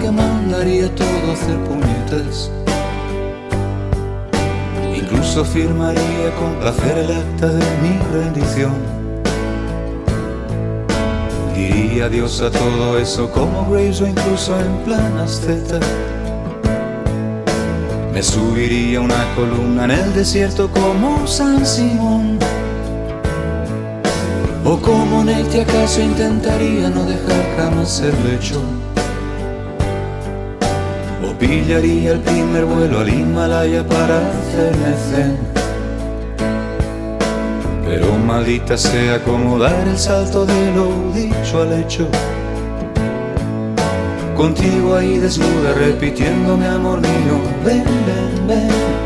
Que 0.00 0.10
mandaría 0.10 0.88
todo 0.94 1.30
a 1.30 1.32
hacer 1.34 1.56
puñetas. 1.64 2.50
Incluso 4.94 5.44
firmaría 5.44 6.34
con 6.38 6.54
placer 6.54 6.96
el 6.96 7.12
acta 7.12 7.48
de 7.48 7.64
mi 7.82 7.98
rendición. 8.10 8.72
Diría 11.54 12.06
adiós 12.06 12.40
a 12.40 12.50
todo 12.50 12.98
eso 12.98 13.30
como 13.30 13.70
Grace 13.70 14.02
o 14.02 14.06
incluso 14.06 14.58
en 14.58 14.76
plan 14.84 15.18
asceta. 15.18 15.78
Me 18.14 18.22
subiría 18.22 19.02
una 19.02 19.34
columna 19.34 19.84
en 19.84 19.90
el 19.90 20.14
desierto 20.14 20.70
como 20.70 21.26
San 21.26 21.66
Simón. 21.66 22.38
O 24.64 24.78
como 24.78 25.22
Nate 25.22 25.60
acaso 25.60 26.00
intentaría 26.00 26.88
no 26.88 27.04
dejar 27.04 27.44
jamás 27.58 28.00
el 28.00 28.14
lecho. 28.24 28.60
Pillaría 31.38 32.12
el 32.12 32.20
primer 32.20 32.64
vuelo 32.64 33.00
al 33.00 33.08
Himalaya 33.08 33.86
para 33.86 34.18
hacerme. 34.18 35.36
Pero 37.84 38.16
maldita 38.18 38.76
sea 38.76 39.22
como 39.22 39.58
dar 39.58 39.86
el 39.86 39.98
salto 39.98 40.46
de 40.46 40.72
lo 40.74 41.12
dicho 41.12 41.62
al 41.62 41.72
hecho. 41.80 42.08
Contigo 44.36 44.96
ahí 44.96 45.18
desnuda 45.18 45.72
repitiéndome 45.74 46.66
amor 46.66 47.00
mío, 47.00 47.40
ven, 47.64 47.84
ven, 47.84 48.46
ven. 48.46 49.05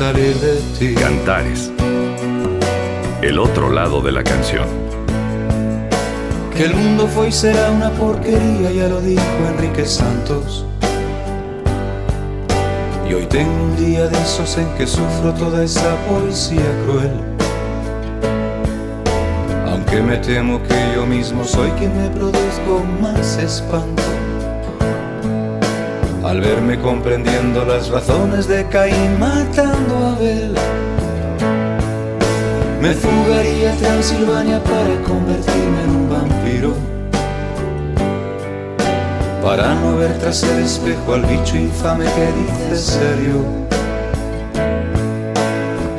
Salir 0.00 0.34
de 0.36 0.56
ti. 0.78 0.94
Cantares, 0.94 1.70
el 3.20 3.38
otro 3.38 3.68
lado 3.68 4.00
de 4.00 4.12
la 4.12 4.24
canción. 4.24 4.66
Que 6.54 6.64
el 6.64 6.74
mundo 6.74 7.06
fue 7.06 7.28
y 7.28 7.32
será 7.32 7.70
una 7.70 7.90
porquería, 7.90 8.70
ya 8.72 8.88
lo 8.88 9.02
dijo 9.02 9.22
Enrique 9.52 9.84
Santos. 9.84 10.64
Y 13.06 13.12
hoy 13.12 13.26
tengo 13.26 13.52
un 13.62 13.76
día 13.76 14.06
de 14.06 14.16
esos 14.16 14.56
en 14.56 14.68
que 14.78 14.86
sufro 14.86 15.34
toda 15.34 15.64
esa 15.64 15.94
poesía 16.08 16.70
cruel. 16.86 17.12
Aunque 19.66 20.00
me 20.00 20.16
temo 20.16 20.62
que 20.62 20.94
yo 20.94 21.04
mismo 21.04 21.44
soy 21.44 21.70
quien 21.72 21.94
me 21.94 22.08
produzco 22.08 22.82
más 23.02 23.36
espanto. 23.36 24.09
Al 26.30 26.40
verme 26.40 26.78
comprendiendo 26.78 27.64
las 27.64 27.88
razones 27.88 28.46
de 28.46 28.64
Caín 28.68 29.18
matando 29.18 29.96
a 29.96 30.12
Abel. 30.12 30.54
Me 32.80 32.92
fugaría 32.94 33.72
a 33.72 33.74
Transilvania 33.74 34.62
para 34.62 35.02
convertirme 35.08 35.82
en 35.82 35.90
un 35.90 36.08
vampiro. 36.08 36.74
Para 39.42 39.74
no 39.74 39.96
ver 39.96 40.16
tras 40.20 40.44
el 40.44 40.62
espejo 40.62 41.14
al 41.14 41.22
bicho 41.22 41.56
infame 41.56 42.04
que 42.04 42.70
dice 42.70 42.76
serio. 42.76 43.44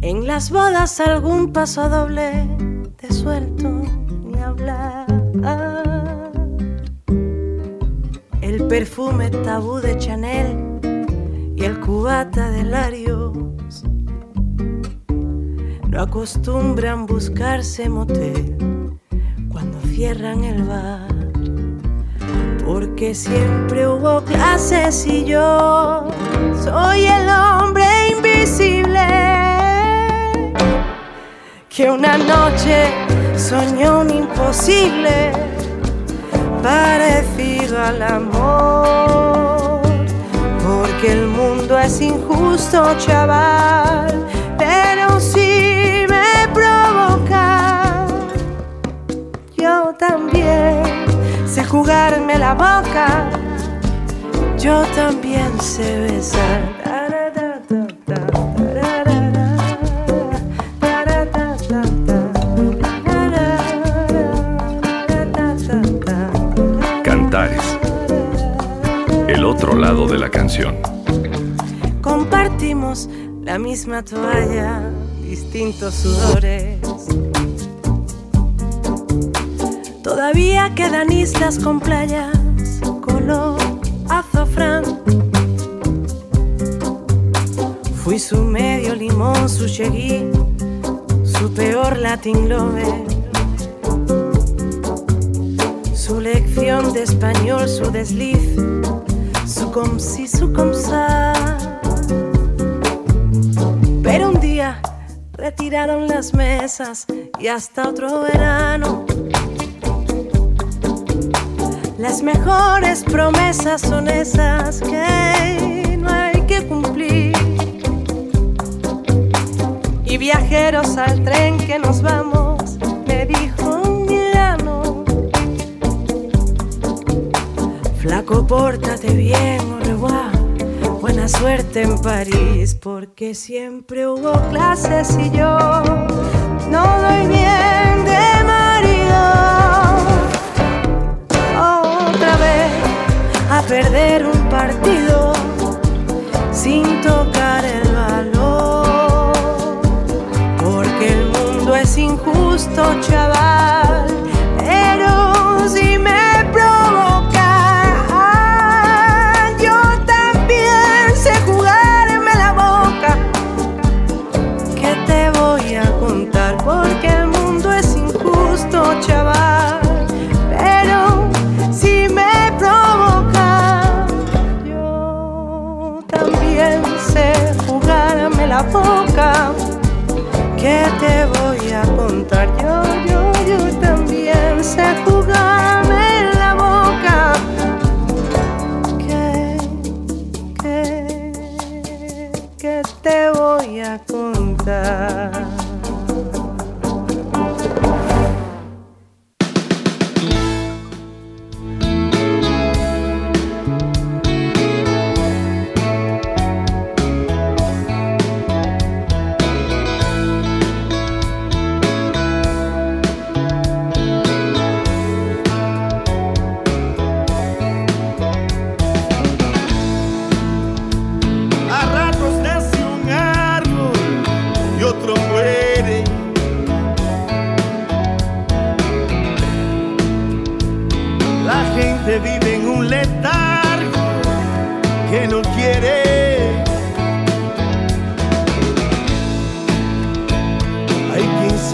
En 0.02 0.26
las 0.26 0.50
bodas 0.50 1.00
algún 1.00 1.50
paso 1.50 1.88
doble 1.88 2.46
te 2.98 3.10
suelto 3.10 3.70
ni 4.22 4.38
hablar. 4.38 5.06
El 8.42 8.66
perfume 8.66 9.30
tabú 9.30 9.78
de 9.78 9.96
Chanel 9.96 10.80
y 11.56 11.64
el 11.64 11.80
cubata 11.80 12.50
de 12.50 12.64
Larios 12.64 13.32
no 15.88 16.02
acostumbran 16.02 17.06
buscarse 17.06 17.88
motel 17.88 18.98
cuando 19.48 19.80
cierran 19.86 20.44
el 20.44 20.64
bar. 20.64 21.13
Porque 22.64 23.14
siempre 23.14 23.86
hubo 23.86 24.22
clases 24.22 25.06
y 25.06 25.24
yo 25.24 26.08
soy 26.62 27.06
el 27.06 27.28
hombre 27.28 27.84
invisible 28.16 29.06
que 31.68 31.90
una 31.90 32.16
noche 32.16 32.86
soñó 33.36 34.00
un 34.00 34.10
imposible 34.10 35.32
parecido 36.62 37.78
al 37.82 38.02
amor. 38.02 39.82
Porque 40.66 41.12
el 41.12 41.26
mundo 41.26 41.78
es 41.78 42.00
injusto, 42.00 42.96
chaval, 42.98 44.26
pero 44.56 45.20
si 45.20 46.06
me 46.08 46.48
provoca, 46.54 48.06
yo 49.56 49.94
también 49.98 51.03
sé 51.54 51.64
jugarme 51.64 52.36
la 52.38 52.54
boca, 52.54 53.30
yo 54.58 54.82
también 54.96 55.60
sé 55.60 56.00
besar. 56.00 56.84
otro 69.54 69.76
lado 69.76 70.08
de 70.08 70.18
la 70.18 70.30
canción. 70.30 70.76
Compartimos 72.02 73.08
la 73.42 73.58
misma 73.58 74.02
toalla, 74.02 74.82
distintos 75.22 75.94
sudores. 75.94 76.80
Todavía 80.04 80.72
quedan 80.76 81.10
islas 81.10 81.58
con 81.58 81.80
playas, 81.80 82.36
color 83.00 83.58
azafrán. 84.08 84.84
Fui 88.04 88.20
su 88.20 88.44
medio 88.44 88.94
limón, 88.94 89.48
su 89.48 89.66
cheguí, 89.66 90.30
su 91.24 91.52
peor 91.54 91.96
latin 91.96 92.48
lover. 92.48 93.02
Su 95.92 96.20
lección 96.20 96.92
de 96.92 97.02
español, 97.02 97.68
su 97.68 97.90
desliz 97.90 98.54
como 99.74 99.98
si 99.98 100.28
su 100.28 100.52
comsa. 100.52 101.32
Pero 104.04 104.28
un 104.28 104.40
día 104.40 104.80
retiraron 105.32 106.06
las 106.06 106.32
mesas 106.32 107.06
y 107.40 107.48
hasta 107.48 107.88
otro 107.88 108.20
verano. 108.20 109.13
Las 112.04 112.22
mejores 112.22 113.02
promesas 113.02 113.80
son 113.80 114.08
esas 114.08 114.82
que 114.82 115.96
no 115.98 116.10
hay 116.10 116.42
que 116.42 116.62
cumplir. 116.66 117.32
Y 120.04 120.18
viajeros 120.18 120.98
al 120.98 121.24
tren 121.24 121.56
que 121.56 121.78
nos 121.78 122.02
vamos, 122.02 122.76
me 123.06 123.24
dijo 123.24 123.80
un 123.88 124.06
llano. 124.06 125.02
Flaco, 127.96 128.46
pórtate 128.46 129.14
bien, 129.14 129.62
au 129.62 131.00
Buena 131.00 131.26
suerte 131.26 131.84
en 131.84 131.98
París, 131.98 132.74
porque 132.74 133.34
siempre 133.34 134.06
hubo 134.06 134.32
clases 134.50 135.16
y 135.18 135.30
yo 135.30 136.13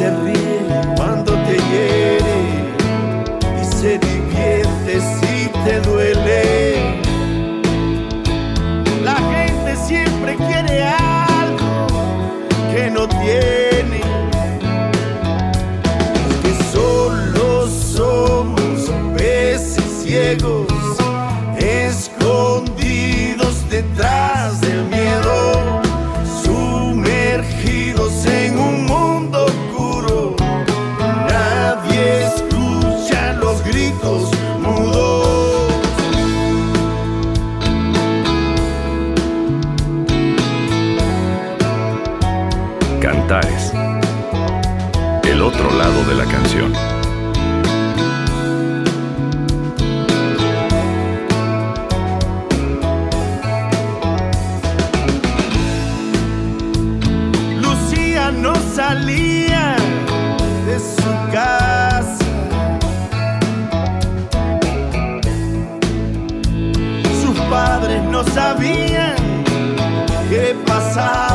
servir 0.00 0.64
cuando 0.96 1.34
te 1.44 1.56
hiere 1.68 2.36
y 3.60 3.64
se 3.66 3.98
divierte 3.98 4.98
si 4.98 5.50
te 5.62 5.78
duele. 5.82 7.02
La 9.04 9.16
gente 9.16 9.76
siempre 9.76 10.36
canción. 46.50 46.72
Lucía 57.60 58.30
no 58.32 58.54
salía 58.74 59.76
de 60.66 60.78
su 60.78 61.32
casa. 61.32 62.18
Sus 67.22 67.38
padres 67.48 68.02
no 68.04 68.24
sabían 68.24 69.14
qué 70.28 70.56
pasaba. 70.66 71.29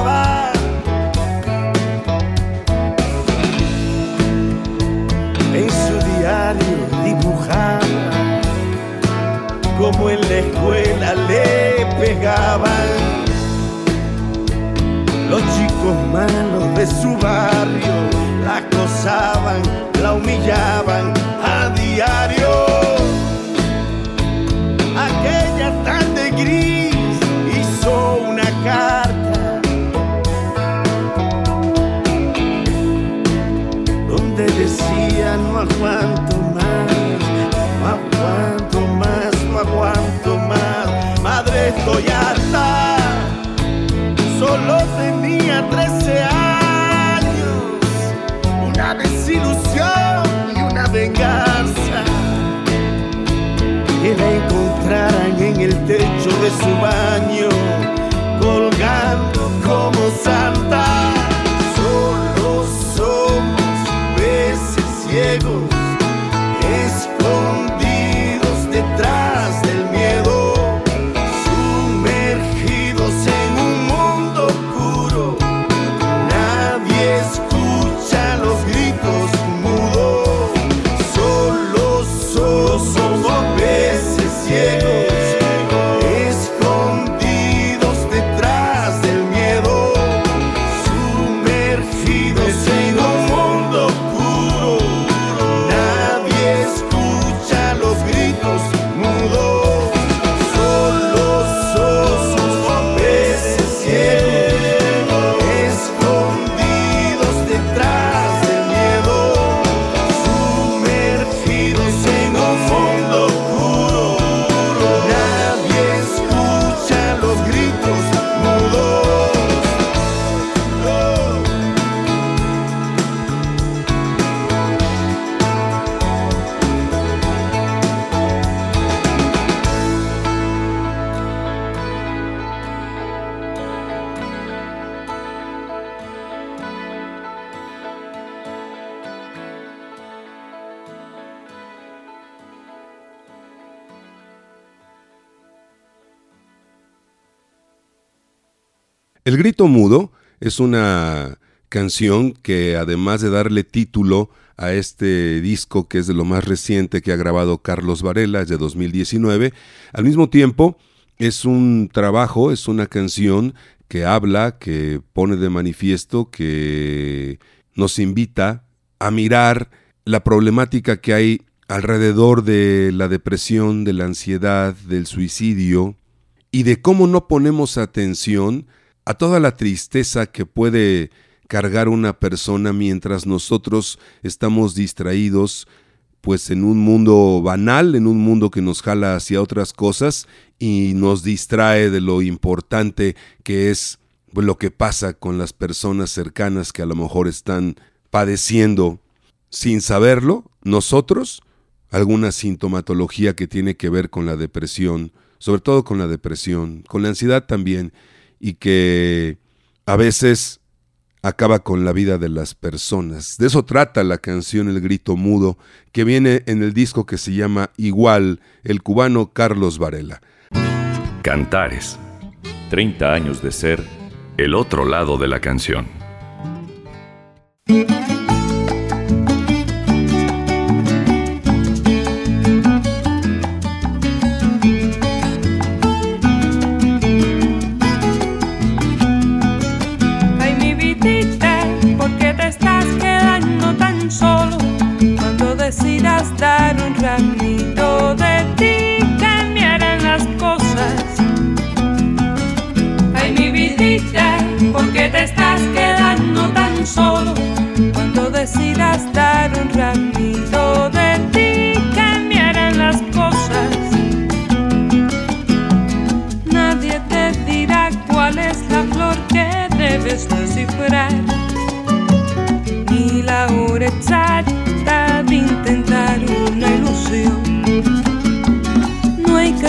los 15.29 15.41
chicos 15.55 15.95
malos 16.11 16.75
de 16.75 16.87
su 16.87 17.15
barrio 17.17 17.95
la 18.43 18.57
acosaban, 18.57 19.61
la 20.01 20.13
humillaban 20.13 21.13
a 21.43 21.69
diario. 21.69 22.65
Aquella 24.97 25.71
tarde 25.83 26.31
gris 26.31 26.95
hizo 27.57 28.19
una 28.29 28.49
carta 28.63 29.61
donde 34.07 34.45
decía 34.45 35.37
no 35.37 35.59
a 35.59 35.65
Juan 35.79 36.14
el 55.65 55.85
techo 55.85 56.29
de 56.41 56.49
su 56.51 56.69
baño. 56.79 57.64
El 149.25 149.37
grito 149.37 149.67
mudo 149.67 150.11
es 150.39 150.59
una 150.59 151.39
canción 151.67 152.33
que 152.33 152.75
además 152.75 153.21
de 153.21 153.31
darle 153.31 153.63
título 153.63 154.29
a 154.55 154.73
este 154.73 155.41
disco 155.41 155.87
que 155.87 155.97
es 155.97 156.05
de 156.05 156.13
lo 156.13 156.25
más 156.25 156.45
reciente 156.45 157.01
que 157.01 157.11
ha 157.11 157.15
grabado 157.15 157.57
Carlos 157.57 158.03
Varela, 158.03 158.41
es 158.41 158.49
de 158.49 158.57
2019, 158.57 159.51
al 159.93 160.03
mismo 160.03 160.29
tiempo 160.29 160.77
es 161.17 161.43
un 161.43 161.89
trabajo, 161.91 162.51
es 162.51 162.67
una 162.67 162.85
canción 162.85 163.55
que 163.87 164.05
habla, 164.05 164.59
que 164.59 165.01
pone 165.13 165.37
de 165.37 165.49
manifiesto, 165.49 166.29
que 166.29 167.39
nos 167.73 167.97
invita 167.97 168.67
a 168.99 169.09
mirar 169.09 169.71
la 170.05 170.23
problemática 170.23 170.97
que 170.97 171.15
hay 171.15 171.41
alrededor 171.67 172.43
de 172.43 172.91
la 172.93 173.07
depresión, 173.07 173.85
de 173.85 173.93
la 173.93 174.05
ansiedad, 174.05 174.75
del 174.87 175.07
suicidio 175.07 175.95
y 176.51 176.61
de 176.61 176.79
cómo 176.79 177.07
no 177.07 177.27
ponemos 177.27 177.79
atención 177.79 178.67
a 179.05 179.13
toda 179.13 179.39
la 179.39 179.55
tristeza 179.55 180.25
que 180.25 180.45
puede 180.45 181.11
cargar 181.47 181.87
una 181.87 182.19
persona 182.19 182.73
mientras 182.73 183.25
nosotros 183.25 183.99
estamos 184.23 184.75
distraídos 184.75 185.67
pues 186.21 186.49
en 186.49 186.63
un 186.63 186.79
mundo 186.79 187.43
banal, 187.43 187.93
en 187.93 188.07
un 188.07 188.17
mundo 188.17 188.49
que 188.49 188.63
nos 188.63 188.81
jala 188.81 189.15
hacia 189.15 189.39
otras 189.39 189.73
cosas 189.73 190.27
y 190.57 190.93
nos 190.95 191.21
distrae 191.23 191.91
de 191.91 192.01
lo 192.01 192.23
importante 192.23 193.15
que 193.43 193.69
es 193.69 193.99
lo 194.33 194.57
que 194.57 194.71
pasa 194.71 195.13
con 195.13 195.37
las 195.37 195.53
personas 195.53 196.09
cercanas 196.09 196.73
que 196.73 196.81
a 196.81 196.87
lo 196.87 196.95
mejor 196.95 197.27
están 197.27 197.75
padeciendo. 198.09 198.99
Sin 199.49 199.81
saberlo, 199.81 200.45
nosotros, 200.63 201.43
alguna 201.91 202.31
sintomatología 202.31 203.35
que 203.35 203.47
tiene 203.47 203.77
que 203.77 203.89
ver 203.89 204.09
con 204.09 204.25
la 204.25 204.35
depresión, 204.35 205.11
sobre 205.37 205.61
todo 205.61 205.83
con 205.83 205.99
la 205.99 206.07
depresión, 206.07 206.83
con 206.87 207.03
la 207.03 207.09
ansiedad 207.09 207.45
también, 207.45 207.93
y 208.39 208.53
que 208.53 209.37
a 209.85 209.95
veces 209.95 210.61
acaba 211.21 211.59
con 211.59 211.85
la 211.85 211.91
vida 211.91 212.17
de 212.17 212.29
las 212.29 212.53
personas. 212.53 213.37
De 213.37 213.47
eso 213.47 213.65
trata 213.65 214.03
la 214.03 214.19
canción 214.19 214.69
El 214.69 214.79
Grito 214.79 215.15
Mudo, 215.15 215.57
que 215.91 216.03
viene 216.03 216.43
en 216.45 216.61
el 216.61 216.73
disco 216.73 217.05
que 217.05 217.17
se 217.17 217.33
llama 217.33 217.71
Igual, 217.77 218.41
el 218.63 218.83
cubano 218.83 219.33
Carlos 219.33 219.79
Varela. 219.79 220.21
Cantares. 221.23 221.97
30 222.69 223.13
años 223.13 223.41
de 223.41 223.51
ser 223.51 223.83
el 224.37 224.53
otro 224.53 224.85
lado 224.85 225.17
de 225.17 225.27
la 225.27 225.39
canción. 225.39 225.87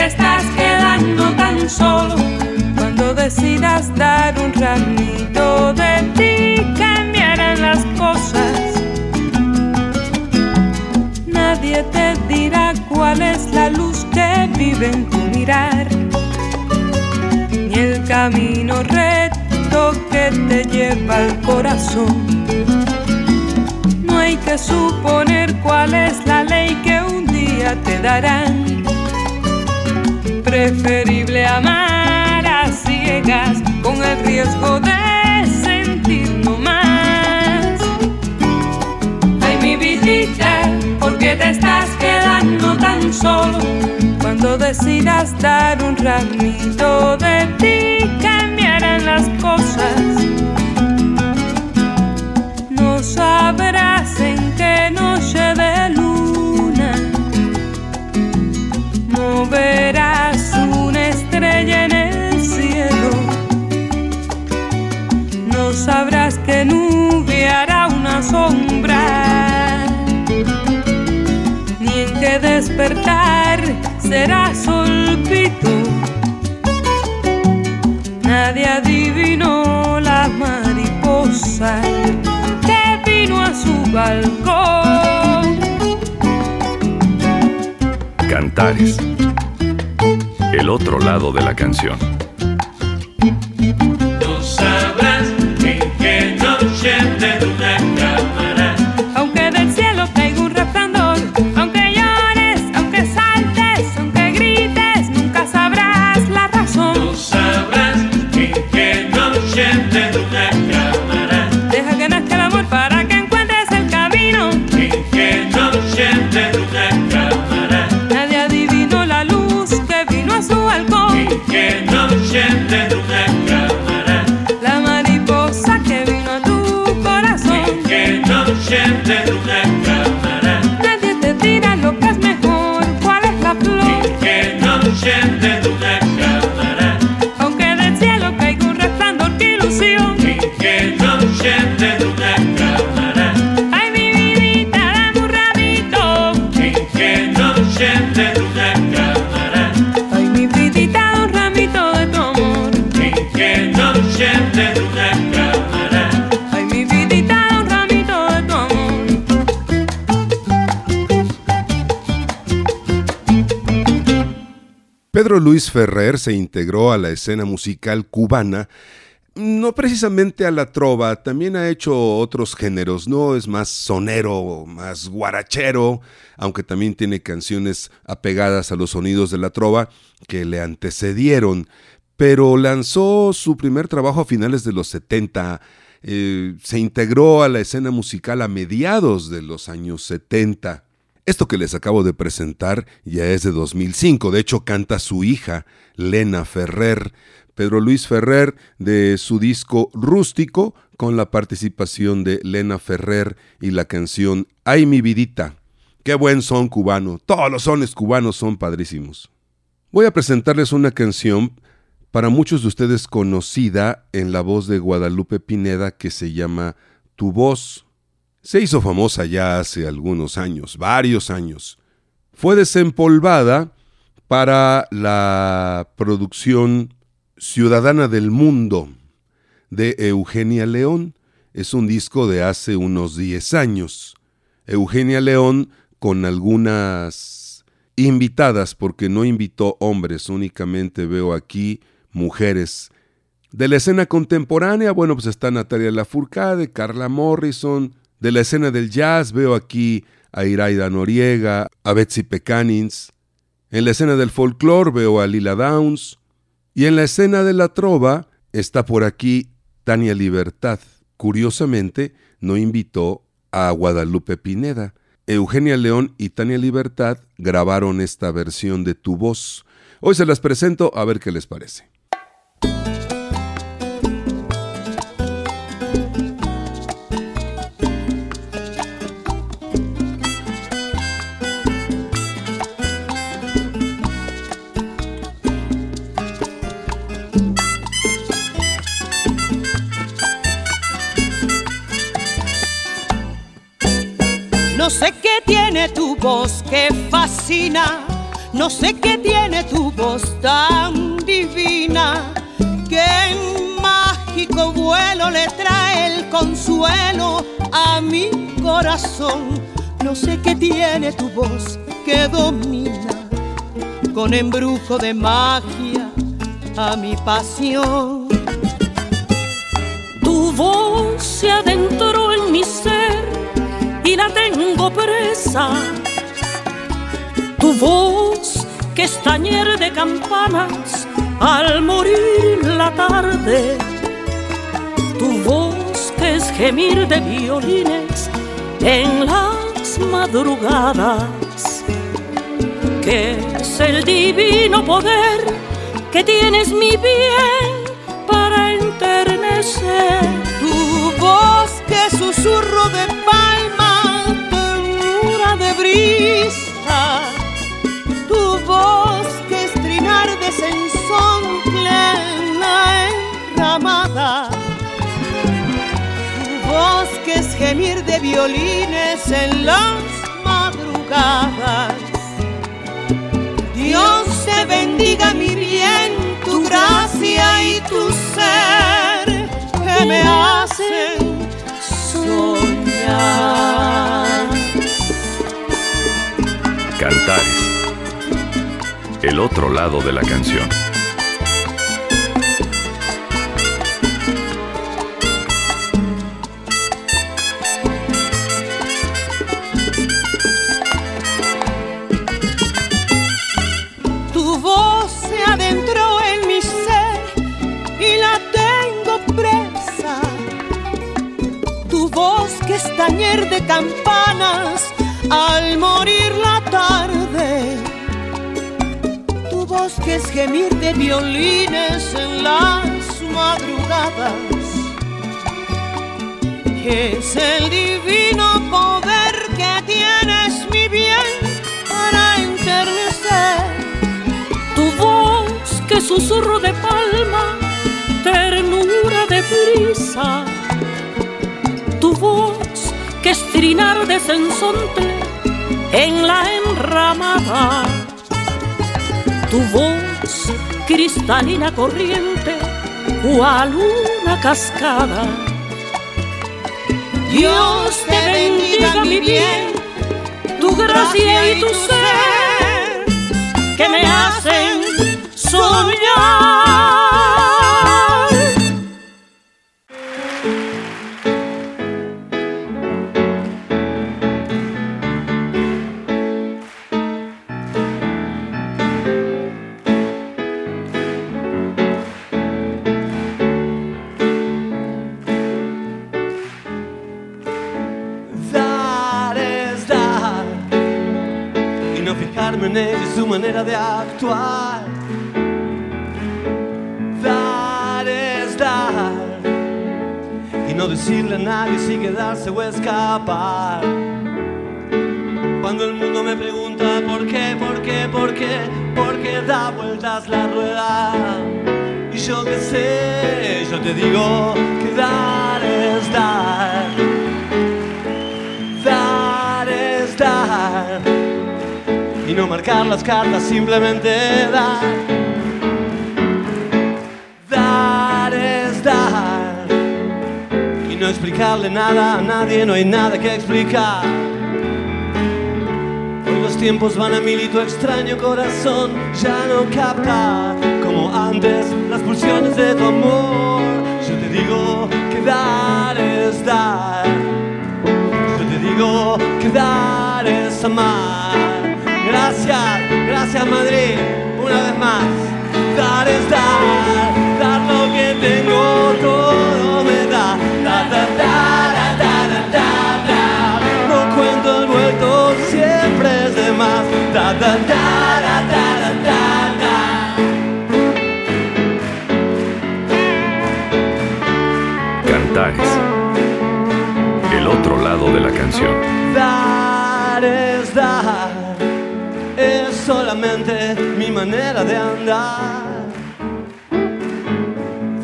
te 0.00 0.06
estás 0.06 0.44
quedando 0.56 1.24
tan 1.36 1.68
solo. 1.68 2.16
Cuando 2.74 3.14
decidas 3.14 3.94
dar 3.96 4.34
un 4.38 4.52
ramito 4.54 5.74
de 5.74 5.92
ti, 6.16 6.74
cambiarán 6.78 7.60
las 7.60 7.84
cosas. 7.98 8.56
Nadie 11.26 11.82
te 11.94 12.14
dirá 12.32 12.72
cuál 12.88 13.20
es 13.20 13.52
la 13.52 13.68
luz 13.68 14.06
que 14.14 14.48
vive 14.56 14.86
en 14.86 15.04
tu 15.10 15.18
mirar, 15.36 15.86
ni 17.50 17.74
el 17.74 18.02
camino 18.04 18.82
recto 18.82 19.92
que 20.10 20.24
te 20.48 20.64
lleva 20.64 21.16
al 21.16 21.40
corazón. 21.42 22.16
No 24.02 24.16
hay 24.16 24.36
que 24.36 24.56
suponer 24.56 25.54
cuál 25.56 25.92
es 25.92 26.24
la 26.26 26.42
ley 26.44 26.74
que 26.84 27.02
un 27.02 27.26
día 27.26 27.76
te 27.84 28.00
darán 28.00 28.69
amar 31.46 32.44
a 32.44 32.72
ciegas 32.72 33.58
con 33.82 34.02
el 34.02 34.24
riesgo 34.24 34.80
de 34.80 35.46
sentir 35.62 36.28
no 36.44 36.56
más. 36.58 37.80
Ay, 39.42 39.56
mi 39.62 39.76
vidita, 39.76 40.62
¿por 40.98 41.16
qué 41.18 41.36
te 41.36 41.50
estás 41.50 41.88
quedando 42.00 42.76
tan 42.78 43.12
solo? 43.12 43.58
Cuando 44.20 44.58
decidas 44.58 45.38
dar 45.38 45.82
un 45.84 45.96
ramito 45.96 47.16
de 47.16 47.46
ti, 47.60 48.10
cambiarán 48.20 49.06
las 49.06 49.28
cosas. 49.40 50.00
No 52.70 52.98
sabrás 52.98 54.18
en 54.18 54.52
qué 54.56 54.90
noche 54.90 55.54
de 55.54 55.90
luna 55.90 56.40
verás 59.50 60.39
sabrás 65.80 66.38
que 66.38 66.64
nube 66.64 67.48
hará 67.48 67.88
una 67.88 68.22
sombra, 68.22 69.86
ni 71.78 72.00
en 72.04 72.20
qué 72.20 72.38
despertar 72.38 73.60
será 73.98 74.54
solpito. 74.54 75.70
Nadie 78.22 78.66
adivinó 78.66 79.98
la 80.00 80.28
mariposa 80.28 81.80
que 82.66 83.10
vino 83.10 83.40
a 83.40 83.54
su 83.54 83.74
balcón. 83.90 85.58
Cantares 88.28 88.98
el 90.52 90.68
otro 90.68 90.98
lado 90.98 91.32
de 91.32 91.40
la 91.40 91.54
canción. 91.54 92.19
Luis 165.38 165.70
Ferrer 165.70 166.18
se 166.18 166.32
integró 166.32 166.92
a 166.92 166.98
la 166.98 167.10
escena 167.10 167.44
musical 167.44 168.06
cubana, 168.06 168.68
no 169.34 169.74
precisamente 169.74 170.44
a 170.44 170.50
la 170.50 170.72
trova, 170.72 171.22
también 171.22 171.56
ha 171.56 171.68
hecho 171.68 172.18
otros 172.18 172.56
géneros, 172.56 173.06
no 173.06 173.36
es 173.36 173.46
más 173.46 173.68
sonero, 173.68 174.64
más 174.66 175.08
guarachero, 175.08 176.00
aunque 176.36 176.62
también 176.62 176.94
tiene 176.94 177.22
canciones 177.22 177.90
apegadas 178.04 178.72
a 178.72 178.76
los 178.76 178.90
sonidos 178.90 179.30
de 179.30 179.38
la 179.38 179.50
trova 179.50 179.88
que 180.26 180.44
le 180.44 180.60
antecedieron, 180.60 181.68
pero 182.16 182.56
lanzó 182.56 183.32
su 183.32 183.56
primer 183.56 183.88
trabajo 183.88 184.22
a 184.22 184.24
finales 184.24 184.64
de 184.64 184.72
los 184.72 184.88
70, 184.88 185.60
eh, 186.02 186.56
se 186.62 186.78
integró 186.78 187.42
a 187.42 187.48
la 187.48 187.60
escena 187.60 187.90
musical 187.90 188.42
a 188.42 188.48
mediados 188.48 189.30
de 189.30 189.42
los 189.42 189.68
años 189.68 190.02
70. 190.02 190.89
Esto 191.26 191.46
que 191.46 191.58
les 191.58 191.74
acabo 191.74 192.02
de 192.02 192.14
presentar 192.14 192.86
ya 193.04 193.26
es 193.26 193.42
de 193.42 193.52
2005, 193.52 194.30
de 194.30 194.40
hecho 194.40 194.64
canta 194.64 194.98
su 194.98 195.22
hija, 195.22 195.66
Lena 195.94 196.44
Ferrer, 196.44 197.12
Pedro 197.54 197.80
Luis 197.80 198.06
Ferrer, 198.06 198.56
de 198.78 199.18
su 199.18 199.38
disco 199.38 199.90
Rústico, 199.92 200.74
con 200.96 201.16
la 201.16 201.30
participación 201.30 202.24
de 202.24 202.40
Lena 202.42 202.78
Ferrer 202.78 203.36
y 203.60 203.70
la 203.70 203.84
canción 203.84 204.48
Ay 204.64 204.86
mi 204.86 205.00
vidita. 205.00 205.56
Qué 206.02 206.14
buen 206.14 206.40
son 206.40 206.68
cubano, 206.68 207.18
todos 207.24 207.50
los 207.50 207.64
sones 207.64 207.94
cubanos 207.94 208.36
son 208.36 208.56
padrísimos. 208.56 209.30
Voy 209.92 210.06
a 210.06 210.12
presentarles 210.12 210.72
una 210.72 210.90
canción 210.90 211.52
para 212.10 212.28
muchos 212.28 212.62
de 212.62 212.68
ustedes 212.68 213.06
conocida 213.06 214.06
en 214.12 214.32
la 214.32 214.40
voz 214.40 214.66
de 214.66 214.78
Guadalupe 214.78 215.40
Pineda 215.40 215.90
que 215.90 216.10
se 216.10 216.32
llama 216.32 216.76
Tu 217.16 217.32
voz. 217.32 217.86
Se 218.42 218.60
hizo 218.60 218.80
famosa 218.80 219.26
ya 219.26 219.60
hace 219.60 219.86
algunos 219.86 220.38
años, 220.38 220.78
varios 220.78 221.28
años. 221.30 221.78
Fue 222.32 222.56
desempolvada 222.56 223.74
para 224.28 224.86
la 224.90 225.90
producción 225.96 226.94
Ciudadana 227.36 228.08
del 228.08 228.30
Mundo 228.30 228.88
de 229.68 229.94
Eugenia 229.98 230.64
León. 230.64 231.14
Es 231.52 231.74
un 231.74 231.86
disco 231.86 232.28
de 232.28 232.42
hace 232.42 232.76
unos 232.76 233.16
10 233.16 233.54
años. 233.54 234.14
Eugenia 234.66 235.20
León 235.20 235.70
con 235.98 236.24
algunas 236.24 237.64
invitadas, 237.96 238.74
porque 238.74 239.10
no 239.10 239.26
invitó 239.26 239.76
hombres, 239.80 240.30
únicamente 240.30 241.04
veo 241.04 241.34
aquí 241.34 241.80
mujeres. 242.10 242.90
De 243.52 243.68
la 243.68 243.76
escena 243.76 244.06
contemporánea, 244.06 244.92
bueno, 244.92 245.14
pues 245.14 245.26
está 245.26 245.50
Natalia 245.50 245.90
Lafourcade, 245.90 246.72
Carla 246.72 247.08
Morrison, 247.08 247.94
de 248.20 248.32
la 248.32 248.40
escena 248.40 248.70
del 248.70 248.90
jazz 248.90 249.32
veo 249.32 249.54
aquí 249.54 250.04
a 250.32 250.44
Iraida 250.44 250.88
Noriega, 250.90 251.68
a 251.82 251.92
Betsy 251.92 252.22
Pecanins. 252.22 253.12
En 253.70 253.84
la 253.84 253.92
escena 253.92 254.16
del 254.16 254.30
folclore 254.30 254.90
veo 254.90 255.20
a 255.20 255.26
Lila 255.26 255.54
Downs. 255.54 256.18
Y 256.74 256.84
en 256.84 256.96
la 256.96 257.02
escena 257.02 257.42
de 257.42 257.52
la 257.52 257.74
trova 257.74 258.28
está 258.52 258.84
por 258.84 259.04
aquí 259.04 259.50
Tania 259.84 260.14
Libertad. 260.14 260.78
Curiosamente, 261.16 262.14
no 262.40 262.56
invitó 262.56 263.26
a 263.50 263.70
Guadalupe 263.70 264.36
Pineda. 264.36 264.94
Eugenia 265.26 265.76
León 265.76 266.14
y 266.18 266.30
Tania 266.30 266.58
Libertad 266.58 267.18
grabaron 267.38 268.00
esta 268.00 268.30
versión 268.32 268.84
de 268.84 268.94
Tu 268.94 269.16
voz. 269.16 269.64
Hoy 270.00 270.14
se 270.14 270.26
las 270.26 270.40
presento 270.40 270.92
a 270.96 271.04
ver 271.04 271.20
qué 271.20 271.32
les 271.32 271.46
parece. 271.46 271.89
No 294.90 294.96
sé 294.96 295.14
qué 295.22 295.40
tiene 295.46 295.88
tu 295.90 296.16
voz 296.16 296.64
que 296.68 296.88
fascina, 297.10 298.04
no 298.52 298.68
sé 298.68 298.92
qué 298.94 299.18
tiene 299.18 299.62
tu 299.62 299.92
voz 299.92 300.20
tan 300.40 301.16
divina, 301.18 302.34
que 302.88 302.98
en 302.98 303.80
mágico 303.80 304.72
vuelo 304.72 305.30
le 305.30 305.46
trae 305.46 306.16
el 306.16 306.28
consuelo 306.28 307.44
a 307.70 308.00
mi 308.00 308.30
corazón. 308.60 309.62
No 310.04 310.16
sé 310.16 310.40
qué 310.42 310.56
tiene 310.56 311.12
tu 311.12 311.28
voz 311.30 311.78
que 312.04 312.26
domina 312.26 313.14
con 314.12 314.34
embrujo 314.34 314.98
de 314.98 315.14
magia 315.14 316.10
a 316.76 316.96
mi 316.96 317.14
pasión. 317.24 318.26
Tu 320.24 320.50
voz 320.50 321.22
se 321.22 321.48
adentró 321.48 322.32
en 322.32 322.50
mi 322.50 322.64
ser 322.64 323.49
la 324.20 324.28
tengo 324.42 324.90
presa. 324.90 325.66
Tu 327.58 327.68
voz 327.74 328.66
que 328.94 329.04
es 329.04 329.14
tañer 329.22 329.78
de 329.78 329.90
campanas 329.92 331.06
al 331.40 331.82
morir 331.82 332.58
la 332.80 332.88
tarde. 333.02 333.78
Tu 335.18 335.28
voz 335.50 336.12
que 336.18 336.36
es 336.36 336.44
gemir 336.60 337.08
de 337.12 337.18
violines 337.20 338.30
en 338.80 339.26
las 339.26 339.98
madrugadas. 340.14 341.84
Que 343.06 343.20
es 343.60 343.80
el 343.80 344.04
divino 344.04 344.84
poder 344.84 345.40
que 346.12 346.22
tienes 346.24 346.68
mi 346.80 346.92
bien 347.08 347.70
para 348.30 348.74
enternecer. 348.74 350.20
Tu 350.62 350.76
voz 351.26 351.70
que 351.88 352.02
susurro 352.20 352.84
de 352.96 353.09
de 355.70 355.74
brisa, 355.74 357.22
tu 358.28 358.58
voz 358.66 359.26
que 359.48 359.64
es 359.64 359.72
trinar 359.74 360.28
de 360.38 360.50
sensón 360.52 361.42
plena 361.64 363.08
enramada, 363.54 364.48
tu 366.44 366.68
voz 366.68 367.08
que 367.24 367.34
es 367.34 367.54
gemir 367.54 368.04
de 368.04 368.18
violines 368.20 369.30
en 369.30 369.66
las 369.66 370.02
madrugadas. 370.44 371.94
Dios 373.74 374.26
te 374.44 374.64
bendiga 374.66 375.34
mi 375.34 375.54
bien, 375.54 376.12
tu 376.44 376.64
gracia 376.64 377.62
y 377.62 377.80
tu 377.82 378.10
ser 378.34 379.48
que 379.84 380.04
me 380.06 380.22
hacen 380.22 381.18
soñar. 382.12 383.79
Cantares. 387.00 387.82
El 389.22 389.38
otro 389.38 389.70
lado 389.70 390.02
de 390.02 390.12
la 390.12 390.20
canción. 390.20 390.68
Tu 404.34 404.58
voz 404.58 405.10
se 405.10 405.42
adentró 405.50 406.20
en 406.20 406.46
mi 406.46 406.60
ser 406.60 407.18
y 407.98 408.18
la 408.18 408.38
tengo 408.52 409.34
presa. 409.34 410.20
Tu 411.88 412.10
voz 412.10 412.50
que 412.66 412.74
es 412.74 412.94
tañer 412.98 413.48
de 413.48 413.64
campanas 413.64 414.84
al 415.30 415.78
morir 415.78 416.39
tarde. 416.70 417.76
Tu 419.50 419.66
voz 419.66 419.94
que 420.04 420.16
es 420.16 420.30
gemir 420.30 420.70
de 420.76 420.92
violines 420.92 422.14
en 422.14 422.42
las 422.42 423.22
madrugadas, 423.34 424.34
que 426.82 427.18
es 427.18 427.36
el 427.36 427.70
divino 427.70 428.46
poder 428.70 429.34
que 429.56 429.72
tienes, 429.92 430.68
mi 430.70 430.88
bien, 430.88 431.26
para 431.88 432.36
enternecer. 432.36 433.60
Tu 434.74 434.90
voz 435.02 435.82
que 435.88 436.00
susurro 436.00 436.60
de 436.60 436.72
palma, 436.74 437.58
ternura 438.22 439.26
de 439.28 439.42
brisa. 439.52 440.44
Tu 442.00 442.12
voz 442.14 442.94
que 443.22 443.30
es 443.30 443.52
trinar 443.52 444.06
de 444.06 444.18
sensonte 444.18 445.19
en 445.92 446.26
la 446.26 446.44
enramada. 446.54 447.82
Tu 449.50 449.60
voz 449.72 450.52
cristalina 450.86 451.72
corriente, 451.74 452.56
cual 453.22 453.74
una 453.74 454.40
cascada. 454.40 455.24
Dios 457.30 458.04
te 458.08 458.32
bendiga 458.32 459.04
mi 459.04 459.20
bien, 459.20 459.72
tu 460.60 460.74
gracia 460.76 461.52
y 461.52 461.60
tu 461.60 461.68
ser 461.68 463.04
que 463.76 463.88
me 463.88 464.02
hacen 464.06 464.82
soñar. 465.34 467.09
Decirle 501.00 501.36
a 501.36 501.38
nadie 501.38 501.78
si 501.78 501.96
quedarse 501.96 502.50
o 502.50 502.60
escapar. 502.60 503.80
Cuando 505.62 505.84
el 505.86 505.94
mundo 505.94 506.22
me 506.22 506.36
pregunta 506.36 507.00
por 507.08 507.26
qué, 507.26 507.56
por 507.58 507.80
qué, 507.80 508.06
por 508.12 508.34
qué, 508.34 508.68
por 508.94 509.18
qué 509.22 509.40
da 509.40 509.70
vueltas 509.70 510.28
la 510.28 510.46
rueda. 510.48 511.14
Y 512.12 512.18
yo 512.18 512.44
qué 512.44 512.58
sé, 512.58 513.66
yo 513.70 513.80
te 513.80 513.94
digo 513.94 514.52
que 514.82 514.94
dar 514.94 515.62
es 515.64 516.12
dar. 516.12 516.90
Dar 518.84 519.68
es 519.70 520.18
dar 520.18 521.00
y 522.28 522.34
no 522.34 522.46
marcar 522.46 522.84
las 522.84 523.02
cartas, 523.02 523.42
simplemente 523.44 524.10
dar. 524.52 525.19
Explicarle 531.10 531.68
nada 531.68 532.18
a 532.18 532.22
nadie, 532.22 532.64
no 532.64 532.72
hay 532.72 532.84
nada 532.84 533.18
que 533.18 533.34
explicar. 533.34 534.04
Hoy 536.26 536.40
los 536.42 536.56
tiempos 536.56 536.96
van 536.96 537.14
a 537.14 537.20
mil 537.20 537.40
y 537.40 537.48
tu 537.48 537.60
extraño 537.60 538.16
corazón 538.16 538.92
ya 539.20 539.46
no 539.46 539.68
capta 539.74 540.56
como 540.82 541.14
antes 541.14 541.66
las 541.88 542.00
pulsiones 542.02 542.56
de 542.56 542.74
tu 542.74 542.84
amor. 542.84 543.89
Dar 579.14 580.24
es 580.24 580.74
dar 580.74 581.50
es 582.40 582.74
solamente 582.76 583.74
mi 583.98 584.10
manera 584.10 584.64
de 584.64 584.76
andar. 584.76 585.86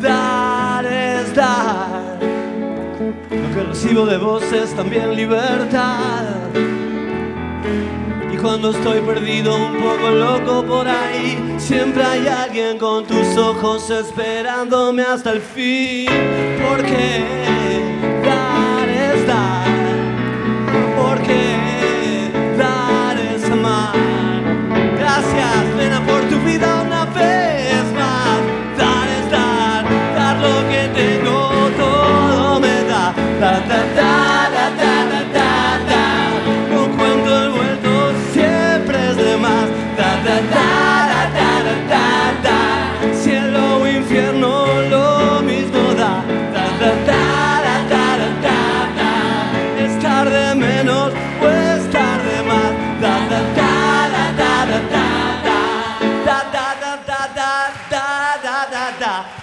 Dar 0.01 0.85
es 0.85 1.33
dar. 1.35 2.17
Lo 3.29 3.55
que 3.55 3.63
recibo 3.67 4.05
de 4.05 4.17
vos 4.17 4.43
es 4.53 4.73
también 4.75 5.15
libertad. 5.15 6.25
Y 8.31 8.37
cuando 8.37 8.71
estoy 8.71 9.01
perdido, 9.01 9.55
un 9.55 9.77
poco 9.77 10.09
loco 10.11 10.63
por 10.65 10.87
ahí, 10.87 11.55
siempre 11.57 12.03
hay 12.03 12.27
alguien 12.27 12.77
con 12.77 13.05
tus 13.05 13.35
ojos 13.37 13.89
esperándome 13.89 15.03
hasta 15.03 15.31
el 15.31 15.41
fin. 15.41 16.07
Porque 16.67 17.25
dar 18.23 18.89
es 18.89 19.27
dar. 19.27 19.66
Gracias, 25.17 25.75
nena, 25.75 26.05
por 26.05 26.21
tu 26.29 26.39
vida 26.41 26.83
una 26.85 27.05
vez 27.05 27.83
más. 27.93 28.39
Dar 28.77 29.07
es 29.07 29.31
dar, 29.31 29.85
dar 30.15 30.37
lo 30.37 30.67
que 30.69 30.89
tengo, 30.93 31.69
todo 31.77 32.59
me 32.59 32.83
da. 32.83 33.13
Da, 33.39 33.59
da, 33.61 33.83
da, 33.95 34.36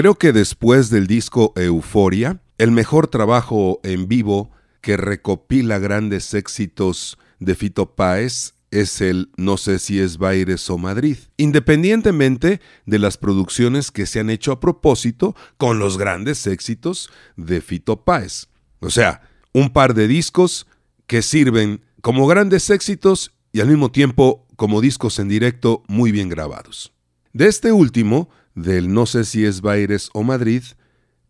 Creo 0.00 0.14
que 0.14 0.32
después 0.32 0.88
del 0.88 1.06
disco 1.06 1.52
Euforia, 1.56 2.40
el 2.56 2.70
mejor 2.70 3.08
trabajo 3.08 3.80
en 3.82 4.08
vivo 4.08 4.50
que 4.80 4.96
recopila 4.96 5.78
grandes 5.78 6.32
éxitos 6.32 7.18
de 7.38 7.54
Fito 7.54 7.96
Páez 7.96 8.54
es 8.70 9.02
el 9.02 9.28
No 9.36 9.58
sé 9.58 9.78
si 9.78 10.00
es 10.00 10.16
Baires 10.16 10.70
o 10.70 10.78
Madrid, 10.78 11.18
independientemente 11.36 12.62
de 12.86 12.98
las 12.98 13.18
producciones 13.18 13.90
que 13.90 14.06
se 14.06 14.20
han 14.20 14.30
hecho 14.30 14.52
a 14.52 14.60
propósito 14.60 15.36
con 15.58 15.78
los 15.78 15.98
grandes 15.98 16.46
éxitos 16.46 17.10
de 17.36 17.60
Fito 17.60 18.02
Páez. 18.02 18.46
O 18.78 18.88
sea, 18.88 19.28
un 19.52 19.68
par 19.68 19.92
de 19.92 20.08
discos 20.08 20.66
que 21.06 21.20
sirven 21.20 21.84
como 22.00 22.26
grandes 22.26 22.70
éxitos 22.70 23.34
y 23.52 23.60
al 23.60 23.68
mismo 23.68 23.92
tiempo 23.92 24.46
como 24.56 24.80
discos 24.80 25.18
en 25.18 25.28
directo 25.28 25.82
muy 25.88 26.10
bien 26.10 26.30
grabados. 26.30 26.94
De 27.34 27.48
este 27.48 27.70
último, 27.70 28.30
del 28.62 28.92
no 28.92 29.06
sé 29.06 29.24
si 29.24 29.44
es 29.44 29.60
Baires 29.60 30.10
o 30.12 30.22
Madrid, 30.22 30.62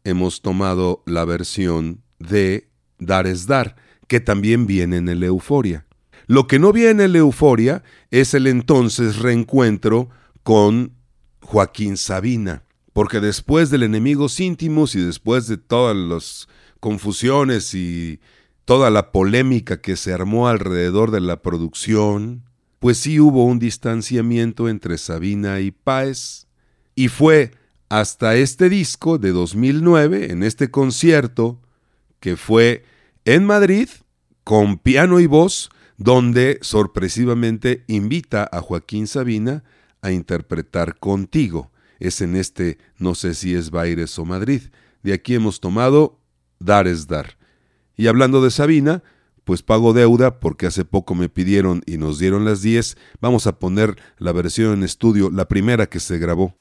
hemos 0.05 0.43
tomado 0.43 1.03
la 1.07 1.25
versión 1.25 2.03
de 2.19 2.69
Dar 2.99 3.27
es 3.27 3.47
Dar, 3.47 3.77
que 4.09 4.21
también 4.21 4.67
viene 4.67 4.97
en 4.97 5.09
el 5.09 5.23
Euforia. 5.23 5.87
Lo 6.27 6.47
que 6.47 6.59
no 6.59 6.73
viene 6.73 6.91
en 6.91 7.01
el 7.01 7.17
Euforia 7.17 7.83
es 8.11 8.35
el 8.35 8.47
entonces 8.47 9.19
reencuentro 9.19 10.11
con 10.43 10.93
Joaquín 11.41 11.97
Sabina, 11.97 12.65
porque 12.93 13.21
después 13.21 13.71
del 13.71 13.83
Enemigos 13.83 14.39
íntimos 14.41 14.95
y 14.95 15.01
después 15.01 15.47
de 15.47 15.57
todas 15.57 15.97
las 15.97 16.49
confusiones 16.81 17.75
y 17.75 18.21
toda 18.65 18.91
la 18.91 19.13
polémica 19.13 19.81
que 19.81 19.97
se 19.97 20.13
armó 20.13 20.49
alrededor 20.49 21.11
de 21.11 21.21
la 21.21 21.43
producción, 21.43 22.45
pues 22.79 22.99
sí 22.99 23.21
hubo 23.21 23.45
un 23.45 23.59
distanciamiento 23.59 24.69
entre 24.69 24.99
Sabina 24.99 25.61
y 25.61 25.71
Páez, 25.71 26.47
y 27.01 27.09
fue 27.09 27.53
hasta 27.89 28.37
este 28.37 28.69
disco 28.69 29.17
de 29.17 29.31
2009, 29.31 30.33
en 30.33 30.43
este 30.43 30.71
concierto, 30.71 31.59
que 32.21 32.37
fue 32.37 32.85
en 33.25 33.47
Madrid, 33.47 33.89
con 34.45 34.77
piano 34.77 35.19
y 35.19 35.25
voz, 35.25 35.71
donde 35.97 36.59
sorpresivamente 36.61 37.85
invita 37.87 38.47
a 38.53 38.61
Joaquín 38.61 39.07
Sabina 39.07 39.65
a 40.03 40.13
interpretar 40.13 40.99
contigo. 40.99 41.71
Es 42.01 42.21
en 42.21 42.37
este, 42.37 42.77
no 42.99 43.15
sé 43.15 43.33
si 43.33 43.55
es 43.55 43.71
Baires 43.71 44.19
o 44.19 44.27
Madrid. 44.27 44.61
De 45.03 45.15
aquí 45.15 45.35
hemos 45.35 45.61
tomado 45.61 46.21
Dar 46.59 46.87
es 46.87 47.07
Dar. 47.07 47.39
Y 47.97 48.09
hablando 48.09 48.43
de 48.43 48.51
Sabina, 48.51 49.03
pues 49.45 49.63
pago 49.63 49.95
deuda 49.95 50.39
porque 50.39 50.67
hace 50.67 50.85
poco 50.85 51.15
me 51.15 51.31
pidieron 51.31 51.81
y 51.87 51.97
nos 51.97 52.19
dieron 52.19 52.45
las 52.45 52.61
10. 52.61 52.99
Vamos 53.23 53.47
a 53.47 53.59
poner 53.59 53.97
la 54.19 54.33
versión 54.33 54.75
en 54.75 54.83
estudio, 54.83 55.31
la 55.31 55.49
primera 55.49 55.87
que 55.87 55.99
se 55.99 56.19
grabó. 56.19 56.61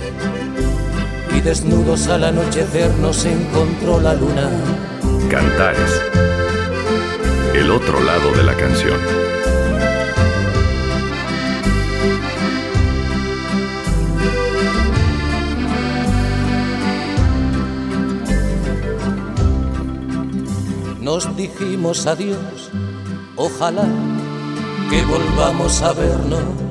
y 1.41 1.43
desnudos 1.43 2.07
al 2.07 2.23
anochecer 2.23 2.91
nos 2.99 3.25
encontró 3.25 3.99
la 3.99 4.13
luna. 4.13 4.49
Cantares. 5.29 6.01
El 7.53 7.71
otro 7.71 8.01
lado 8.01 8.31
de 8.31 8.43
la 8.43 8.55
canción. 8.55 8.99
Nos 21.01 21.35
dijimos 21.35 22.07
adiós, 22.07 22.71
ojalá 23.35 23.85
que 24.89 25.03
volvamos 25.03 25.81
a 25.81 25.93
vernos 25.93 26.70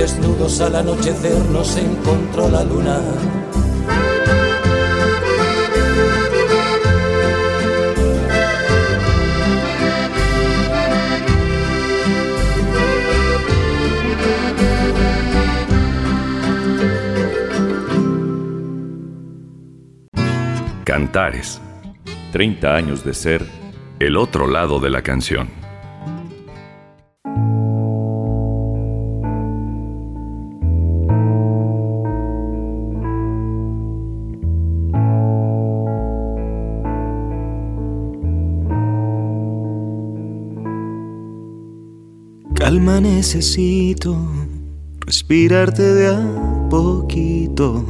Desnudos 0.00 0.62
al 0.62 0.76
anochecer 0.76 1.44
nos 1.50 1.76
encontró 1.76 2.48
la 2.48 2.64
luna 2.64 3.02
Cantares. 20.84 21.60
30 22.32 22.74
años 22.74 23.04
de 23.04 23.12
ser 23.12 23.44
el 23.98 24.16
otro 24.16 24.46
lado 24.46 24.80
de 24.80 24.88
la 24.88 25.02
canción. 25.02 25.59
Necesito, 43.32 44.16
respirarte 45.06 45.82
de 45.82 46.08
a 46.08 46.20
poquito 46.68 47.84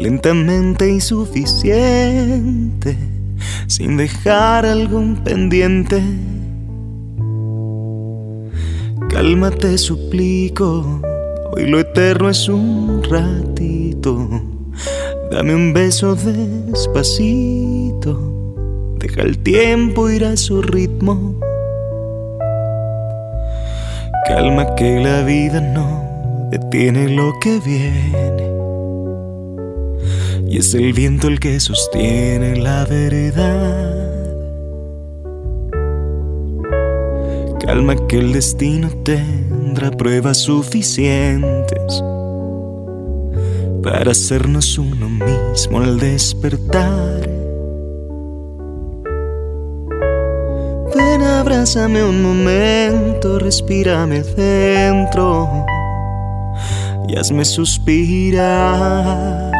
lentamente 0.00 0.92
y 0.92 1.00
suficiente, 1.00 2.96
sin 3.68 3.96
dejar 3.96 4.66
algún 4.66 5.22
pendiente. 5.22 6.02
Cálmate, 9.10 9.78
suplico, 9.78 11.02
hoy 11.52 11.68
lo 11.68 11.78
eterno 11.78 12.28
es 12.28 12.48
un 12.48 13.04
ratito. 13.04 14.28
Dame 15.30 15.54
un 15.54 15.72
beso 15.72 16.16
despacito, 16.16 17.54
deja 18.98 19.22
el 19.22 19.38
tiempo 19.38 20.10
ir 20.10 20.24
a 20.24 20.36
su 20.36 20.62
ritmo. 20.62 21.47
Calma 24.28 24.74
que 24.76 25.00
la 25.00 25.22
vida 25.22 25.60
no 25.60 26.48
detiene 26.50 27.08
lo 27.08 27.32
que 27.40 27.58
viene 27.60 28.48
y 30.46 30.58
es 30.58 30.72
el 30.74 30.94
viento 30.94 31.28
el 31.28 31.40
que 31.40 31.60
sostiene 31.60 32.56
la 32.56 32.86
veredad. 32.86 33.94
Calma 37.60 37.96
que 38.06 38.18
el 38.18 38.32
destino 38.32 38.88
tendrá 39.04 39.90
pruebas 39.90 40.38
suficientes 40.38 42.02
para 43.82 44.12
hacernos 44.12 44.78
uno 44.78 45.08
mismo 45.08 45.80
al 45.80 45.98
despertar. 45.98 47.37
Abrázame 51.68 52.02
un 52.02 52.22
momento, 52.22 53.38
respírame 53.38 54.22
dentro 54.22 55.66
y 57.06 57.18
hazme 57.18 57.44
suspirar. 57.44 59.52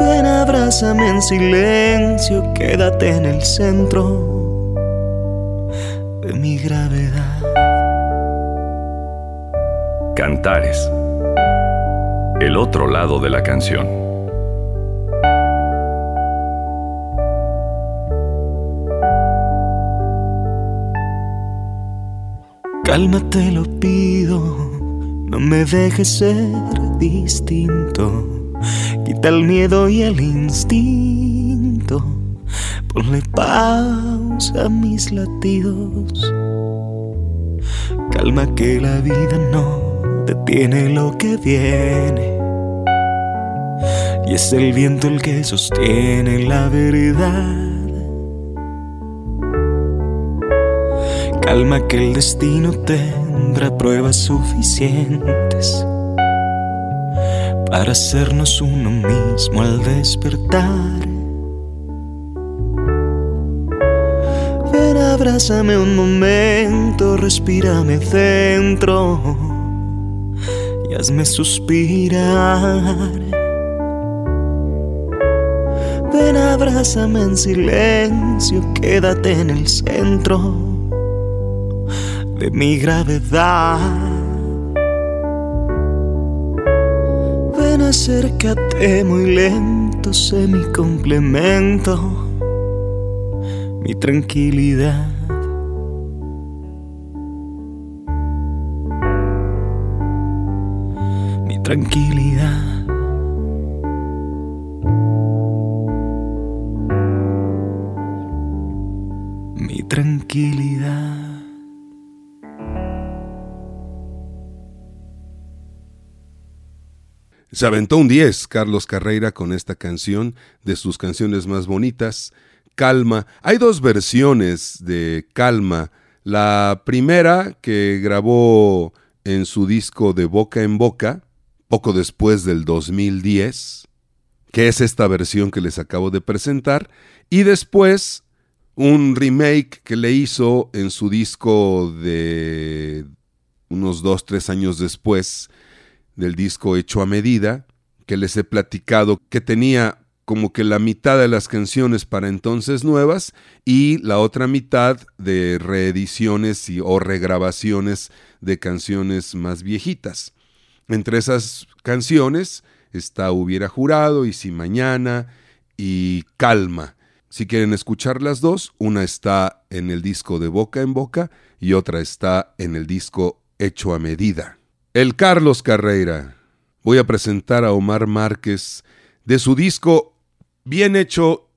abrázame 0.00 1.10
en 1.10 1.20
silencio, 1.20 2.54
quédate 2.54 3.10
en 3.10 3.26
el 3.26 3.42
centro 3.42 4.74
de 6.22 6.32
mi 6.32 6.56
gravedad. 6.56 7.42
Cantares. 10.16 10.90
El 12.40 12.56
otro 12.56 12.88
lado 12.88 13.20
de 13.20 13.28
la 13.28 13.42
canción. 13.42 13.97
Cálmate, 22.88 23.52
lo 23.52 23.64
pido, 23.80 24.40
no 25.28 25.38
me 25.38 25.66
dejes 25.66 26.08
ser 26.08 26.48
distinto 26.98 28.38
Quita 29.04 29.28
el 29.28 29.44
miedo 29.44 29.88
y 29.88 30.02
el 30.02 30.20
instinto. 30.20 32.04
Ponle 32.92 33.22
pausa 33.34 34.64
a 34.64 34.68
mis 34.68 35.12
latidos. 35.12 36.32
Calma 38.10 38.52
que 38.54 38.80
la 38.80 39.00
vida 39.00 39.38
no 39.52 40.24
detiene 40.26 40.88
lo 40.88 41.16
que 41.16 41.36
viene. 41.36 42.38
Y 44.26 44.34
es 44.34 44.52
el 44.52 44.72
viento 44.72 45.08
el 45.08 45.22
que 45.22 45.44
sostiene 45.44 46.40
la 46.44 46.68
verdad. 46.68 47.67
Calma 51.48 51.80
que 51.88 51.96
el 51.96 52.12
destino 52.12 52.72
tendrá 52.72 53.74
pruebas 53.78 54.16
suficientes 54.16 55.82
para 57.70 57.92
hacernos 57.92 58.60
uno 58.60 58.90
mismo 58.90 59.62
al 59.62 59.82
despertar. 59.82 61.08
Ven, 64.70 64.98
abrázame 64.98 65.78
un 65.78 65.96
momento, 65.96 67.16
respírame 67.16 67.96
dentro 67.96 69.18
y 70.90 70.94
hazme 70.96 71.24
suspirar. 71.24 73.10
Ven, 76.12 76.36
abrázame 76.36 77.22
en 77.22 77.36
silencio, 77.38 78.62
quédate 78.74 79.32
en 79.32 79.48
el 79.48 79.66
centro 79.66 80.67
de 82.38 82.50
mi 82.50 82.78
gravedad. 82.78 84.18
acércate 87.88 89.02
muy 89.02 89.34
lento, 89.34 90.12
sé 90.12 90.46
mi 90.46 90.62
complemento, 90.72 91.96
mi 93.80 93.94
tranquilidad. 93.94 95.10
Mi 101.46 101.62
tranquilidad. 101.62 102.86
Mi 109.56 109.82
tranquilidad. 109.88 111.27
Se 117.58 117.66
aventó 117.66 117.96
un 117.96 118.06
10 118.06 118.46
Carlos 118.46 118.86
Carreira 118.86 119.32
con 119.32 119.52
esta 119.52 119.74
canción 119.74 120.36
de 120.62 120.76
sus 120.76 120.96
canciones 120.96 121.48
más 121.48 121.66
bonitas, 121.66 122.32
Calma. 122.76 123.26
Hay 123.42 123.58
dos 123.58 123.80
versiones 123.80 124.84
de 124.84 125.26
Calma. 125.32 125.90
La 126.22 126.84
primera 126.86 127.58
que 127.60 127.98
grabó 128.00 128.92
en 129.24 129.44
su 129.44 129.66
disco 129.66 130.12
de 130.12 130.26
Boca 130.26 130.62
en 130.62 130.78
Boca, 130.78 131.24
poco 131.66 131.92
después 131.92 132.44
del 132.44 132.64
2010, 132.64 133.88
que 134.52 134.68
es 134.68 134.80
esta 134.80 135.08
versión 135.08 135.50
que 135.50 135.60
les 135.60 135.80
acabo 135.80 136.12
de 136.12 136.20
presentar, 136.20 136.88
y 137.28 137.42
después 137.42 138.22
un 138.76 139.16
remake 139.16 139.80
que 139.82 139.96
le 139.96 140.12
hizo 140.12 140.70
en 140.74 140.92
su 140.92 141.10
disco 141.10 141.92
de 142.04 143.04
unos 143.68 144.00
dos, 144.04 144.24
tres 144.24 144.48
años 144.48 144.78
después, 144.78 145.50
del 146.18 146.34
disco 146.34 146.76
hecho 146.76 147.00
a 147.00 147.06
medida, 147.06 147.64
que 148.04 148.16
les 148.16 148.36
he 148.36 148.42
platicado 148.42 149.22
que 149.30 149.40
tenía 149.40 149.98
como 150.24 150.52
que 150.52 150.64
la 150.64 150.78
mitad 150.78 151.16
de 151.16 151.28
las 151.28 151.48
canciones 151.48 152.04
para 152.04 152.28
entonces 152.28 152.84
nuevas 152.84 153.32
y 153.64 153.98
la 153.98 154.18
otra 154.18 154.46
mitad 154.46 154.98
de 155.16 155.58
reediciones 155.58 156.68
y, 156.68 156.80
o 156.80 156.98
regrabaciones 156.98 158.10
de 158.40 158.58
canciones 158.58 159.34
más 159.36 159.62
viejitas. 159.62 160.34
Entre 160.88 161.18
esas 161.18 161.66
canciones 161.82 162.64
está 162.92 163.30
Hubiera 163.30 163.68
jurado 163.68 164.26
y 164.26 164.32
Si 164.32 164.50
Mañana 164.50 165.28
y 165.76 166.24
Calma. 166.36 166.96
Si 167.30 167.46
quieren 167.46 167.72
escuchar 167.72 168.22
las 168.22 168.40
dos, 168.40 168.74
una 168.78 169.04
está 169.04 169.62
en 169.70 169.90
el 169.90 170.02
disco 170.02 170.40
de 170.40 170.48
Boca 170.48 170.80
en 170.80 170.94
Boca 170.94 171.30
y 171.60 171.74
otra 171.74 172.00
está 172.00 172.54
en 172.58 172.74
el 172.74 172.86
disco 172.86 173.40
Hecho 173.58 173.94
a 173.94 173.98
Medida. 173.98 174.57
El 174.94 175.16
Carlos 175.16 175.62
Carreira. 175.62 176.38
Voy 176.82 176.96
a 176.96 177.06
presentar 177.06 177.62
a 177.62 177.72
Omar 177.72 178.06
Márquez 178.06 178.84
de 179.26 179.38
su 179.38 179.54
disco 179.54 180.14
bien 180.64 180.96
hecho, 180.96 181.50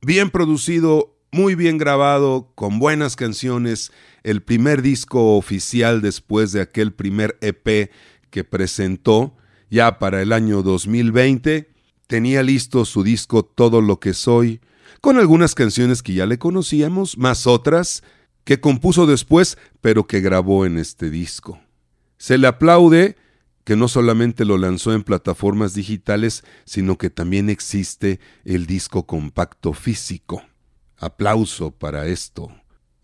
bien 0.00 0.30
producido, 0.30 1.14
muy 1.30 1.54
bien 1.54 1.76
grabado, 1.76 2.50
con 2.54 2.78
buenas 2.78 3.14
canciones, 3.14 3.92
el 4.22 4.42
primer 4.42 4.80
disco 4.80 5.36
oficial 5.36 6.00
después 6.00 6.52
de 6.52 6.62
aquel 6.62 6.94
primer 6.94 7.36
EP 7.42 7.90
que 8.30 8.44
presentó 8.44 9.36
ya 9.68 9.98
para 9.98 10.22
el 10.22 10.32
año 10.32 10.62
2020. 10.62 11.70
Tenía 12.06 12.42
listo 12.42 12.86
su 12.86 13.02
disco 13.02 13.44
Todo 13.44 13.82
lo 13.82 14.00
que 14.00 14.14
soy, 14.14 14.62
con 15.02 15.18
algunas 15.18 15.54
canciones 15.54 16.02
que 16.02 16.14
ya 16.14 16.24
le 16.24 16.38
conocíamos, 16.38 17.18
más 17.18 17.46
otras 17.46 18.02
que 18.44 18.60
compuso 18.60 19.06
después, 19.06 19.58
pero 19.82 20.06
que 20.06 20.22
grabó 20.22 20.64
en 20.64 20.78
este 20.78 21.10
disco. 21.10 21.60
Se 22.18 22.36
le 22.36 22.46
aplaude 22.46 23.16
que 23.64 23.76
no 23.76 23.86
solamente 23.86 24.44
lo 24.44 24.56
lanzó 24.56 24.92
en 24.94 25.02
plataformas 25.02 25.74
digitales, 25.74 26.42
sino 26.64 26.96
que 26.96 27.10
también 27.10 27.50
existe 27.50 28.18
el 28.44 28.66
disco 28.66 29.06
compacto 29.06 29.72
físico. 29.72 30.42
Aplauso 30.96 31.70
para 31.70 32.06
esto. 32.06 32.50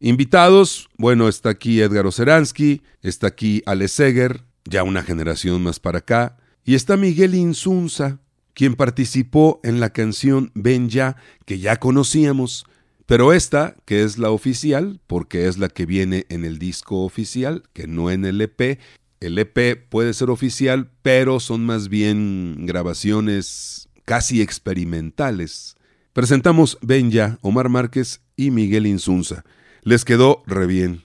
Invitados, 0.00 0.88
bueno, 0.96 1.28
está 1.28 1.50
aquí 1.50 1.80
Edgar 1.80 2.06
Oceransky, 2.06 2.82
está 3.02 3.26
aquí 3.28 3.62
Ale 3.66 3.88
Seger, 3.88 4.44
ya 4.64 4.82
una 4.82 5.02
generación 5.02 5.62
más 5.62 5.80
para 5.80 5.98
acá, 5.98 6.38
y 6.64 6.74
está 6.74 6.96
Miguel 6.96 7.34
Insunza, 7.34 8.20
quien 8.54 8.74
participó 8.74 9.60
en 9.64 9.80
la 9.80 9.90
canción 9.90 10.50
Ven 10.54 10.88
ya, 10.88 11.16
que 11.44 11.58
ya 11.58 11.76
conocíamos, 11.76 12.64
pero 13.06 13.32
esta, 13.34 13.76
que 13.84 14.02
es 14.02 14.16
la 14.16 14.30
oficial, 14.30 15.00
porque 15.06 15.46
es 15.46 15.58
la 15.58 15.68
que 15.68 15.84
viene 15.84 16.24
en 16.30 16.44
el 16.44 16.58
disco 16.58 17.04
oficial, 17.04 17.64
que 17.74 17.86
no 17.86 18.10
en 18.10 18.24
el 18.24 18.40
EP, 18.40 18.78
el 19.20 19.38
EP 19.38 19.88
puede 19.88 20.12
ser 20.14 20.30
oficial, 20.30 20.90
pero 21.02 21.40
son 21.40 21.64
más 21.64 21.88
bien 21.88 22.66
grabaciones 22.66 23.88
casi 24.04 24.42
experimentales. 24.42 25.76
Presentamos 26.12 26.78
Ven 26.82 27.10
ya, 27.10 27.38
Omar 27.42 27.68
Márquez 27.68 28.20
y 28.36 28.50
Miguel 28.50 28.86
Insunza. 28.86 29.44
Les 29.82 30.04
quedó 30.04 30.42
re 30.46 30.66
bien. 30.66 31.04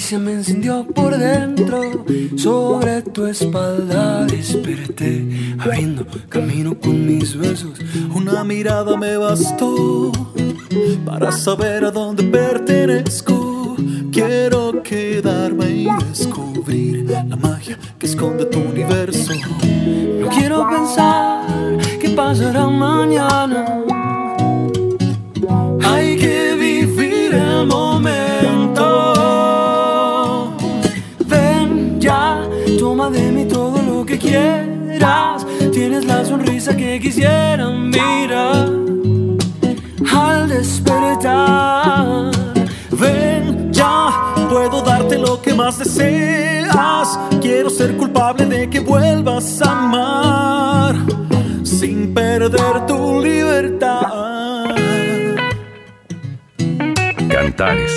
Caricia 0.00 0.18
me 0.18 0.32
encendió 0.32 0.86
por 0.86 1.14
dentro. 1.14 2.06
Sobre 2.34 3.02
tu 3.02 3.26
espalda 3.26 4.24
desperté, 4.24 5.28
abriendo 5.58 6.06
camino 6.30 6.74
con 6.80 7.06
mis 7.06 7.36
besos. 7.36 7.78
Una 8.14 8.42
mirada 8.42 8.96
me 8.96 9.18
bastó 9.18 10.10
para 11.04 11.30
saber 11.30 11.84
a 11.84 11.90
dónde 11.90 12.22
pertenezco. 12.22 13.76
Quiero 14.10 14.82
quedarme 14.82 15.68
y 15.68 15.88
descubrir 16.08 17.04
la 17.10 17.36
magia 17.36 17.78
que 17.98 18.06
esconde 18.06 18.46
tu 18.46 18.58
universo. 18.58 19.34
No 20.18 20.28
quiero 20.30 20.66
pensar 20.66 21.76
qué 22.00 22.08
pasará 22.08 22.66
mañana. 22.68 23.84
Hay 25.84 26.16
que 26.16 26.54
vivir 26.54 27.34
el 27.34 27.66
momento. 27.66 28.39
Tienes 35.72 36.04
la 36.04 36.24
sonrisa 36.24 36.76
que 36.76 37.00
quisiera 37.00 37.70
mirar 37.70 38.68
al 40.12 40.48
despertar. 40.48 42.30
Ven 42.90 43.72
ya, 43.72 44.34
puedo 44.50 44.82
darte 44.82 45.16
lo 45.18 45.40
que 45.40 45.54
más 45.54 45.78
deseas. 45.78 47.18
Quiero 47.40 47.70
ser 47.70 47.96
culpable 47.96 48.44
de 48.44 48.68
que 48.68 48.80
vuelvas 48.80 49.62
a 49.62 49.70
amar 49.70 50.96
sin 51.62 52.12
perder 52.12 52.86
tu 52.86 53.22
libertad. 53.22 54.66
Cantares. 57.30 57.92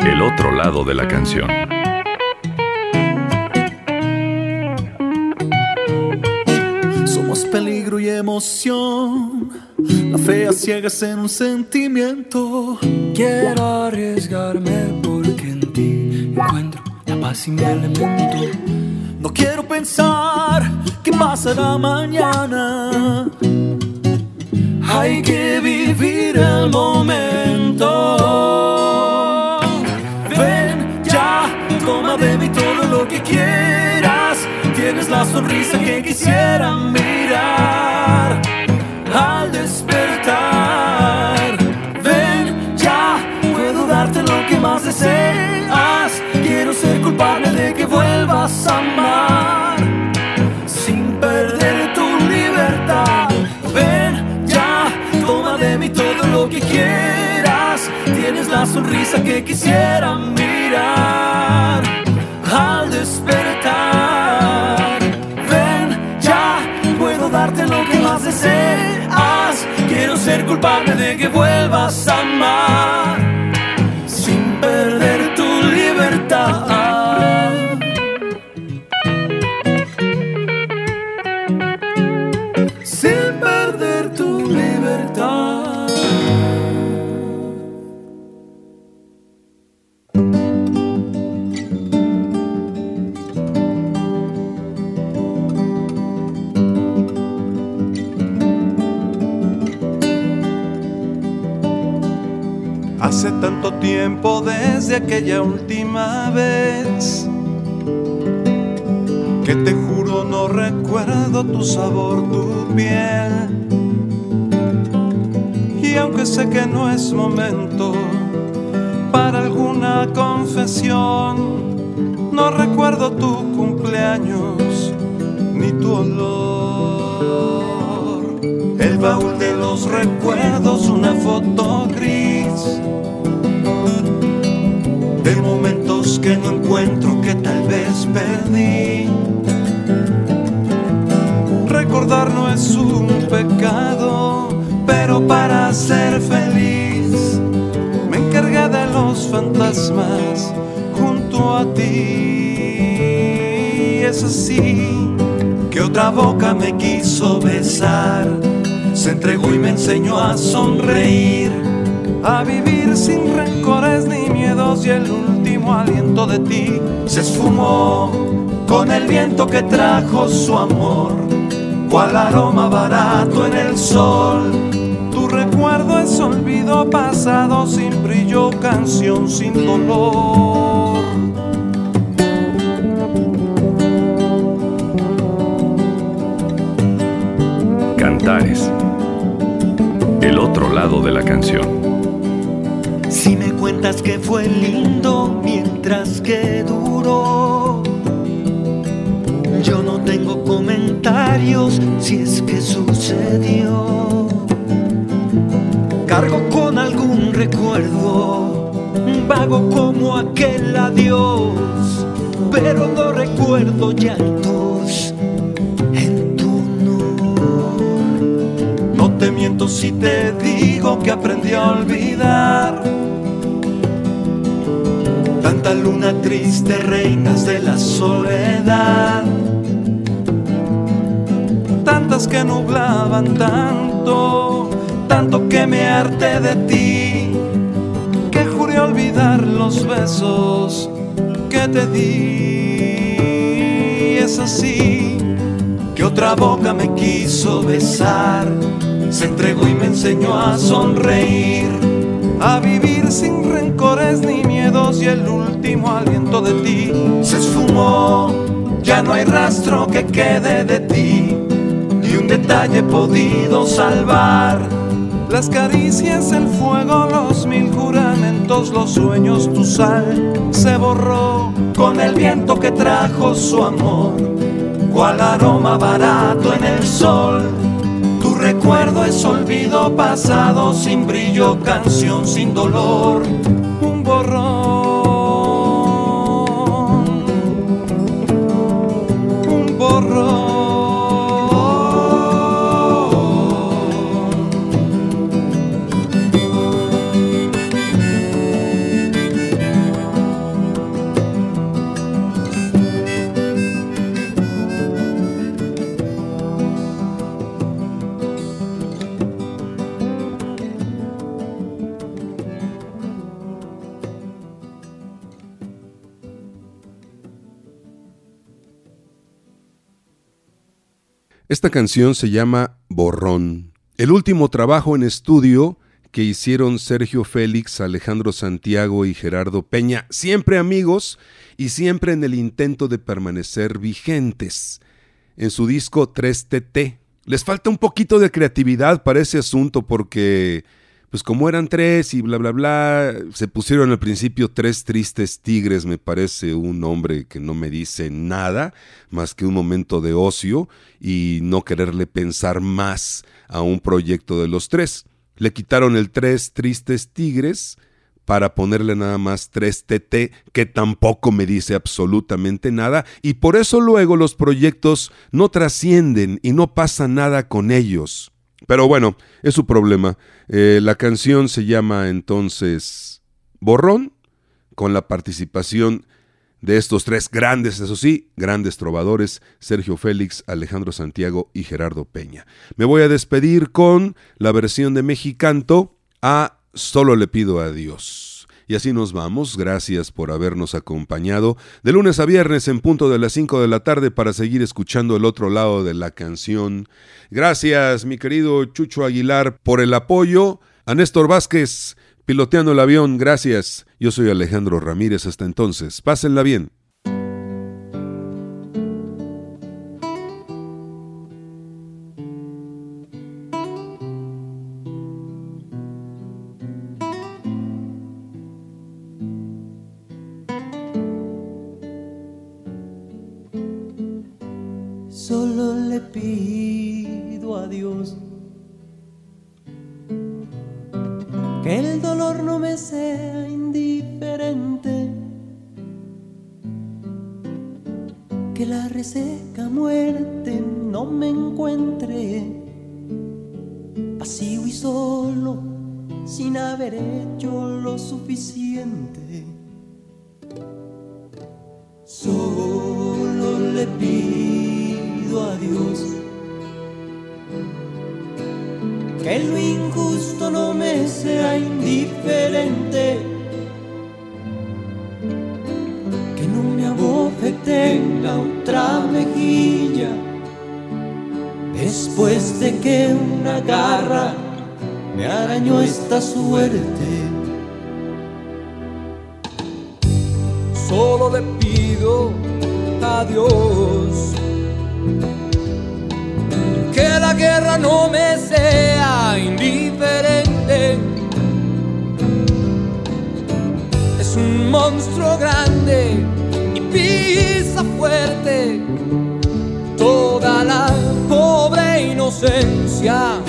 El 0.00 0.22
otro 0.22 0.52
lado 0.52 0.84
de 0.84 0.94
la 0.94 1.08
canción. 1.08 1.69
Emoción. 8.20 9.50
La 10.10 10.18
fe 10.18 10.46
a 10.46 10.52
ciegas 10.52 11.02
en 11.02 11.18
un 11.18 11.28
sentimiento. 11.28 12.78
Quiero 13.14 13.64
arriesgarme 13.84 15.00
porque 15.02 15.50
en 15.50 15.72
ti 15.72 16.32
encuentro 16.32 16.82
la 17.06 17.16
paz 17.20 17.48
y 17.48 17.50
mi 17.50 17.62
elemento. 17.62 18.70
No 19.20 19.28
quiero 19.32 19.66
pensar 19.66 20.62
qué 21.02 21.12
pasará 21.12 21.76
mañana. 21.76 23.28
Hay 24.88 25.22
que 25.22 25.60
vivir 25.60 26.36
el 26.38 26.70
momento. 26.70 27.88
Ven 30.30 31.02
ya, 31.04 31.48
toma 31.84 32.16
de 32.16 32.38
mí 32.38 32.48
todo 32.48 32.84
lo 32.84 33.08
que 33.08 33.20
quieras. 33.22 33.89
Tienes 34.90 35.08
la 35.08 35.24
sonrisa 35.24 35.78
que 35.78 36.02
quisiera 36.02 36.74
mirar 36.74 38.42
al 39.14 39.52
despertar. 39.52 41.36
Ven 42.02 42.76
ya, 42.76 43.18
puedo 43.54 43.86
darte 43.86 44.20
lo 44.20 44.44
que 44.48 44.58
más 44.58 44.82
deseas. 44.82 46.20
Quiero 46.42 46.72
ser 46.72 47.00
culpable 47.02 47.52
de 47.52 47.72
que 47.72 47.86
vuelvas 47.86 48.66
a 48.66 48.78
amar 48.78 49.76
sin 50.66 51.12
perder 51.20 51.94
tu 51.94 52.18
libertad. 52.28 53.28
Ven 53.72 54.44
ya, 54.44 54.88
toma 55.24 55.56
de 55.56 55.78
mí 55.78 55.88
todo 55.90 56.26
lo 56.32 56.48
que 56.48 56.58
quieras. 56.58 57.88
Tienes 58.06 58.48
la 58.48 58.66
sonrisa 58.66 59.22
que 59.22 59.44
quisiera 59.44 60.16
mirar 60.16 61.69
culpable 70.50 70.96
de 70.96 71.16
que 71.16 71.28
vuelvas 71.28 72.08
a 72.08 72.22
amar 72.22 72.99
desde 104.44 104.96
aquella 104.96 105.40
última 105.42 106.30
vez 106.30 107.28
que 109.44 109.54
te 109.54 109.72
juro 109.72 110.24
no 110.24 110.48
recuerdo 110.48 111.44
tu 111.44 111.62
sabor, 111.62 112.30
tu 112.30 112.66
piel. 112.74 113.48
Y 115.82 115.94
aunque 115.96 116.26
sé 116.26 116.48
que 116.48 116.66
no 116.66 116.90
es 116.90 117.12
momento 117.12 117.92
para 119.12 119.40
alguna 119.40 120.08
confesión, 120.14 121.70
no 122.32 122.50
recuerdo 122.50 123.12
tu 123.12 123.52
cumpleaños 123.56 124.92
ni 125.54 125.72
tu 125.72 125.92
olor. 125.92 127.30
El 128.78 128.98
baúl 128.98 129.38
de 129.38 129.56
los 129.56 129.90
recuerdos, 129.90 130.88
una 130.88 131.14
foto 131.14 131.86
gris 131.94 132.80
que 136.20 136.36
no 136.36 136.52
encuentro 136.52 137.20
que 137.20 137.34
tal 137.34 137.66
vez 137.66 138.06
perdí. 138.12 139.08
Recordar 141.66 142.30
no 142.32 142.50
es 142.52 142.76
un 142.76 143.08
pecado, 143.28 144.48
pero 144.86 145.26
para 145.26 145.72
ser 145.72 146.20
feliz 146.20 147.40
me 148.10 148.18
encargué 148.18 148.58
otras 148.58 149.90
más 149.90 150.52
junto 150.94 151.56
a 151.56 151.74
ti. 151.74 151.84
Es 154.02 154.22
así 154.24 155.14
que 155.70 155.80
otra 155.80 156.10
boca 156.10 156.54
me 156.54 156.76
quiso 156.76 157.40
besar, 157.40 158.26
se 158.94 159.10
entregó 159.10 159.54
y 159.54 159.58
me 159.58 159.70
enseñó 159.70 160.18
a 160.18 160.36
sonreír, 160.36 161.52
a 162.22 162.44
vivir 162.44 162.96
sin 162.96 163.34
rencores 163.34 164.06
ni 164.06 164.28
miedos 164.28 164.84
y 164.84 164.90
el 164.90 165.10
último 165.10 165.74
aliento 165.74 166.26
de 166.26 166.38
ti 166.40 166.80
se 167.06 167.20
esfumó 167.20 168.10
con 168.68 168.90
el 168.90 169.06
viento 169.06 169.46
que 169.46 169.62
trajo 169.62 170.28
su 170.28 170.56
amor, 170.56 171.12
cual 171.90 172.16
aroma 172.16 172.68
barato 172.68 173.46
en 173.46 173.56
el 173.56 173.76
sol. 173.76 174.52
Tu 175.10 175.26
recuerdo 175.26 175.98
es 175.98 176.20
olvido 176.20 176.88
pasado 176.88 177.66
sin 177.66 178.02
brillo, 178.02 178.50
canción 178.60 179.28
sin 179.28 179.54
dolor. 179.54 181.00
Cantares. 187.96 188.70
El 190.20 190.38
otro 190.38 190.72
lado 190.72 191.02
de 191.02 191.10
la 191.10 191.22
canción. 191.22 191.89
Si 193.10 193.34
me 193.36 193.50
cuentas 193.52 194.02
que 194.02 194.20
fue 194.20 194.46
lindo 194.46 195.40
mientras 195.42 196.20
que 196.20 196.62
duró, 196.62 197.82
yo 199.64 199.82
no 199.82 200.00
tengo 200.02 200.44
comentarios 200.44 201.80
si 201.98 202.18
es 202.18 202.40
que 202.42 202.60
sucedió. 202.60 204.28
Cargo 206.06 206.40
con 206.50 206.78
algún 206.78 207.34
recuerdo, 207.34 208.70
vago 209.26 209.68
como 209.70 210.16
aquel 210.16 210.76
adiós, 210.76 212.06
pero 212.52 212.86
no 212.94 213.10
recuerdo 213.10 213.90
llantos 213.90 215.12
en 215.94 216.36
tu 216.36 216.58
honor. 216.58 217.90
No 218.94 219.10
te 219.18 219.32
miento 219.32 219.66
si 219.66 219.90
te 219.90 220.32
digo 220.34 221.00
que 221.00 221.10
aprendí 221.10 221.54
a 221.54 221.72
olvidar. 221.72 222.99
Tanta 225.50 225.74
luna 225.74 226.14
triste, 226.22 226.78
reinas 226.78 227.44
de 227.44 227.58
la 227.58 227.76
soledad. 227.76 229.24
Tantas 231.84 232.28
que 232.28 232.44
nublaban 232.44 233.34
tanto, 233.34 234.70
tanto 235.08 235.48
que 235.48 235.66
me 235.66 235.88
harté 235.88 236.38
de 236.38 236.54
ti. 236.68 237.32
Que 238.30 238.44
juré 238.44 238.78
olvidar 238.78 239.44
los 239.44 239.84
besos 239.84 240.88
que 241.50 241.66
te 241.66 241.84
di. 241.88 243.08
Es 244.18 244.38
así 244.38 245.18
que 245.96 246.04
otra 246.04 246.36
boca 246.36 246.72
me 246.72 246.94
quiso 246.94 247.64
besar, 247.64 248.46
se 249.10 249.24
entregó 249.24 249.66
y 249.66 249.74
me 249.74 249.86
enseñó 249.86 250.38
a 250.38 250.56
sonreír, 250.56 251.66
a 252.38 252.60
vivir 252.60 253.10
sin 253.10 253.50
rencores 253.52 254.20
ni 254.20 254.44
y 254.70 255.06
el 255.06 255.26
último 255.26 255.90
aliento 255.90 256.40
de 256.40 256.52
ti 256.62 256.92
se 257.22 257.38
esfumó, 257.38 258.32
ya 258.82 259.02
no 259.02 259.14
hay 259.14 259.24
rastro 259.24 259.88
que 259.88 260.06
quede 260.06 260.64
de 260.64 260.78
ti, 260.78 261.36
ni 262.00 262.16
un 262.16 262.28
detalle 262.28 262.80
podido 262.84 263.66
salvar. 263.66 264.60
Las 265.28 265.48
caricias, 265.48 266.30
el 266.30 266.46
fuego, 266.46 267.08
los 267.10 267.46
mil 267.46 267.72
juramentos, 267.72 268.70
los 268.70 268.92
sueños, 268.92 269.52
tu 269.52 269.64
sal 269.64 270.34
se 270.52 270.76
borró 270.76 271.52
con 271.76 271.98
el 271.98 272.14
viento 272.14 272.54
que 272.60 272.70
trajo 272.70 273.34
su 273.34 273.64
amor 273.64 274.14
cual 274.92 275.20
aroma 275.20 275.78
barato 275.78 276.54
en 276.54 276.64
el 276.64 276.86
sol. 276.86 277.42
Tu 278.22 278.36
recuerdo 278.36 279.04
es 279.04 279.24
olvido 279.24 279.96
pasado, 279.96 280.72
sin 280.74 281.08
brillo, 281.08 281.58
canción 281.60 282.24
sin 282.24 282.54
dolor, 282.54 283.22
un 284.10 284.69
Esta 321.60 321.68
canción 321.68 322.14
se 322.14 322.30
llama 322.30 322.78
Borrón. 322.88 323.74
El 323.98 324.12
último 324.12 324.48
trabajo 324.48 324.96
en 324.96 325.02
estudio 325.02 325.76
que 326.10 326.22
hicieron 326.22 326.78
Sergio 326.78 327.22
Félix, 327.22 327.82
Alejandro 327.82 328.32
Santiago 328.32 329.04
y 329.04 329.12
Gerardo 329.12 329.60
Peña, 329.60 330.06
siempre 330.08 330.56
amigos 330.56 331.18
y 331.58 331.68
siempre 331.68 332.14
en 332.14 332.24
el 332.24 332.32
intento 332.32 332.88
de 332.88 332.98
permanecer 332.98 333.78
vigentes. 333.78 334.80
En 335.36 335.50
su 335.50 335.66
disco 335.66 336.14
3TT. 336.14 336.96
Les 337.26 337.44
falta 337.44 337.68
un 337.68 337.76
poquito 337.76 338.18
de 338.18 338.30
creatividad 338.30 339.02
para 339.02 339.20
ese 339.20 339.36
asunto 339.36 339.86
porque, 339.86 340.64
pues 341.10 341.24
como 341.24 341.48
eran 341.48 341.66
tres 341.66 342.14
y 342.14 342.22
bla, 342.22 342.38
bla, 342.38 342.52
bla, 342.52 343.14
se 343.34 343.48
pusieron 343.48 343.90
al 343.90 343.98
principio 343.98 344.48
tres 344.48 344.84
tristes 344.84 345.40
tigres, 345.40 345.84
me 345.84 345.98
parece 345.98 346.54
un 346.54 346.78
nombre 346.78 347.26
que 347.26 347.40
no 347.40 347.52
me 347.52 347.68
dice 347.68 348.10
nada 348.10 348.72
más 349.10 349.34
que 349.34 349.44
un 349.44 349.54
momento 349.54 350.00
de 350.00 350.14
ocio 350.14 350.68
y 351.00 351.40
no 351.42 351.62
quererle 351.62 352.06
pensar 352.06 352.60
más 352.60 353.24
a 353.48 353.60
un 353.60 353.80
proyecto 353.80 354.40
de 354.40 354.46
los 354.46 354.68
tres. 354.68 355.04
Le 355.36 355.52
quitaron 355.52 355.96
el 355.96 356.10
tres 356.10 356.52
tristes 356.52 357.08
tigres 357.08 357.76
para 358.24 358.54
ponerle 358.54 358.94
nada 358.94 359.18
más 359.18 359.50
3TT, 359.50 360.30
que 360.52 360.64
tampoco 360.64 361.32
me 361.32 361.46
dice 361.46 361.74
absolutamente 361.74 362.70
nada, 362.70 363.04
y 363.22 363.34
por 363.34 363.56
eso 363.56 363.80
luego 363.80 364.14
los 364.14 364.36
proyectos 364.36 365.10
no 365.32 365.48
trascienden 365.48 366.38
y 366.44 366.52
no 366.52 366.72
pasa 366.72 367.08
nada 367.08 367.48
con 367.48 367.72
ellos. 367.72 368.30
Pero 368.68 368.86
bueno, 368.86 369.16
es 369.42 369.54
su 369.54 369.66
problema. 369.66 370.16
Eh, 370.52 370.80
la 370.82 370.96
canción 370.96 371.48
se 371.48 371.64
llama 371.64 372.08
entonces 372.08 373.22
Borrón, 373.60 374.12
con 374.74 374.92
la 374.92 375.06
participación 375.06 376.06
de 376.60 376.76
estos 376.76 377.04
tres 377.04 377.30
grandes, 377.30 377.78
eso 377.78 377.94
sí, 377.94 378.30
grandes 378.36 378.76
trovadores, 378.76 379.42
Sergio 379.60 379.96
Félix, 379.96 380.42
Alejandro 380.48 380.90
Santiago 380.90 381.50
y 381.54 381.62
Gerardo 381.62 382.04
Peña. 382.04 382.46
Me 382.76 382.84
voy 382.84 383.02
a 383.02 383.08
despedir 383.08 383.70
con 383.70 384.16
la 384.38 384.50
versión 384.50 384.92
de 384.92 385.04
Mexicanto 385.04 385.96
a 386.20 386.58
Solo 386.74 387.14
le 387.14 387.28
pido 387.28 387.60
a 387.60 387.72
Dios. 387.72 388.29
Y 388.70 388.76
así 388.76 388.92
nos 388.92 389.12
vamos. 389.12 389.56
Gracias 389.56 390.12
por 390.12 390.30
habernos 390.30 390.76
acompañado 390.76 391.56
de 391.82 391.90
lunes 391.90 392.20
a 392.20 392.24
viernes 392.24 392.68
en 392.68 392.78
punto 392.78 393.10
de 393.10 393.18
las 393.18 393.32
5 393.32 393.60
de 393.60 393.66
la 393.66 393.80
tarde 393.80 394.12
para 394.12 394.32
seguir 394.32 394.62
escuchando 394.62 395.16
el 395.16 395.24
otro 395.24 395.50
lado 395.50 395.82
de 395.82 395.92
la 395.92 396.12
canción. 396.12 396.86
Gracias, 397.32 398.04
mi 398.04 398.16
querido 398.16 398.64
Chucho 398.66 399.04
Aguilar, 399.04 399.58
por 399.60 399.80
el 399.80 399.92
apoyo. 399.92 400.60
A 400.86 400.94
Néstor 400.94 401.26
Vázquez, 401.26 401.96
piloteando 402.26 402.70
el 402.70 402.78
avión, 402.78 403.18
gracias. 403.18 403.86
Yo 403.98 404.12
soy 404.12 404.30
Alejandro 404.30 404.78
Ramírez. 404.78 405.26
Hasta 405.26 405.46
entonces, 405.46 406.00
pásenla 406.00 406.44
bien. 406.44 406.70
Toda 499.96 500.64
la 500.64 500.86
pobre 501.28 502.12
inocencia 502.12 503.40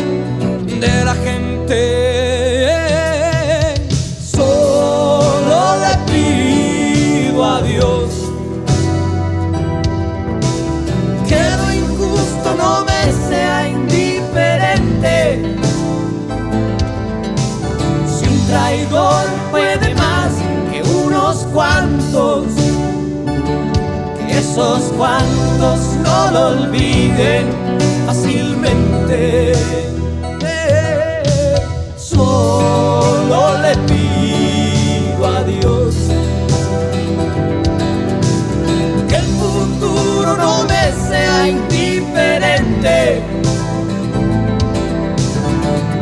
lo 26.31 26.47
olviden 26.47 27.47
fácilmente. 28.05 29.53
Solo 31.97 33.57
le 33.61 33.75
pido 33.89 35.25
a 35.25 35.43
Dios 35.43 35.95
que 39.09 39.15
el 39.15 39.27
futuro 39.41 40.37
no 40.37 40.63
me 40.63 40.91
sea 41.09 41.47
indiferente. 41.49 43.21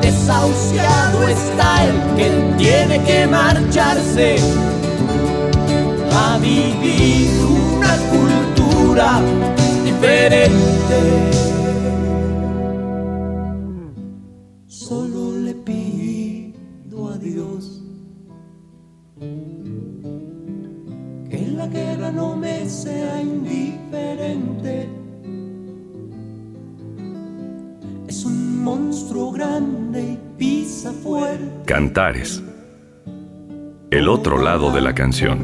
Desahuciado 0.01 1.27
está 1.27 1.85
el 1.85 2.15
que 2.15 2.53
tiene 2.57 3.03
que 3.03 3.27
marcharse 3.27 4.37
a 6.13 6.37
vivir 6.37 7.29
una 7.41 7.95
cultura 8.11 9.21
diferente. 9.99 11.31
Solo 14.67 15.37
le 15.39 15.53
pido 15.55 17.09
a 17.09 17.17
Dios 17.17 17.81
que 21.29 21.47
la 21.55 21.67
guerra 21.67 22.11
no 22.11 22.35
me 22.35 22.69
sea 22.69 23.21
indiferente. 23.21 24.89
Es 28.07 28.25
un 28.25 28.63
monstruo 28.63 29.31
grande 29.31 30.13
y 30.13 30.19
pisa 30.37 30.91
fuerte. 30.91 31.65
Cantares. 31.65 32.41
El 33.91 34.07
otro 34.07 34.41
lado 34.41 34.71
de 34.71 34.81
la 34.81 34.93
canción. 34.93 35.43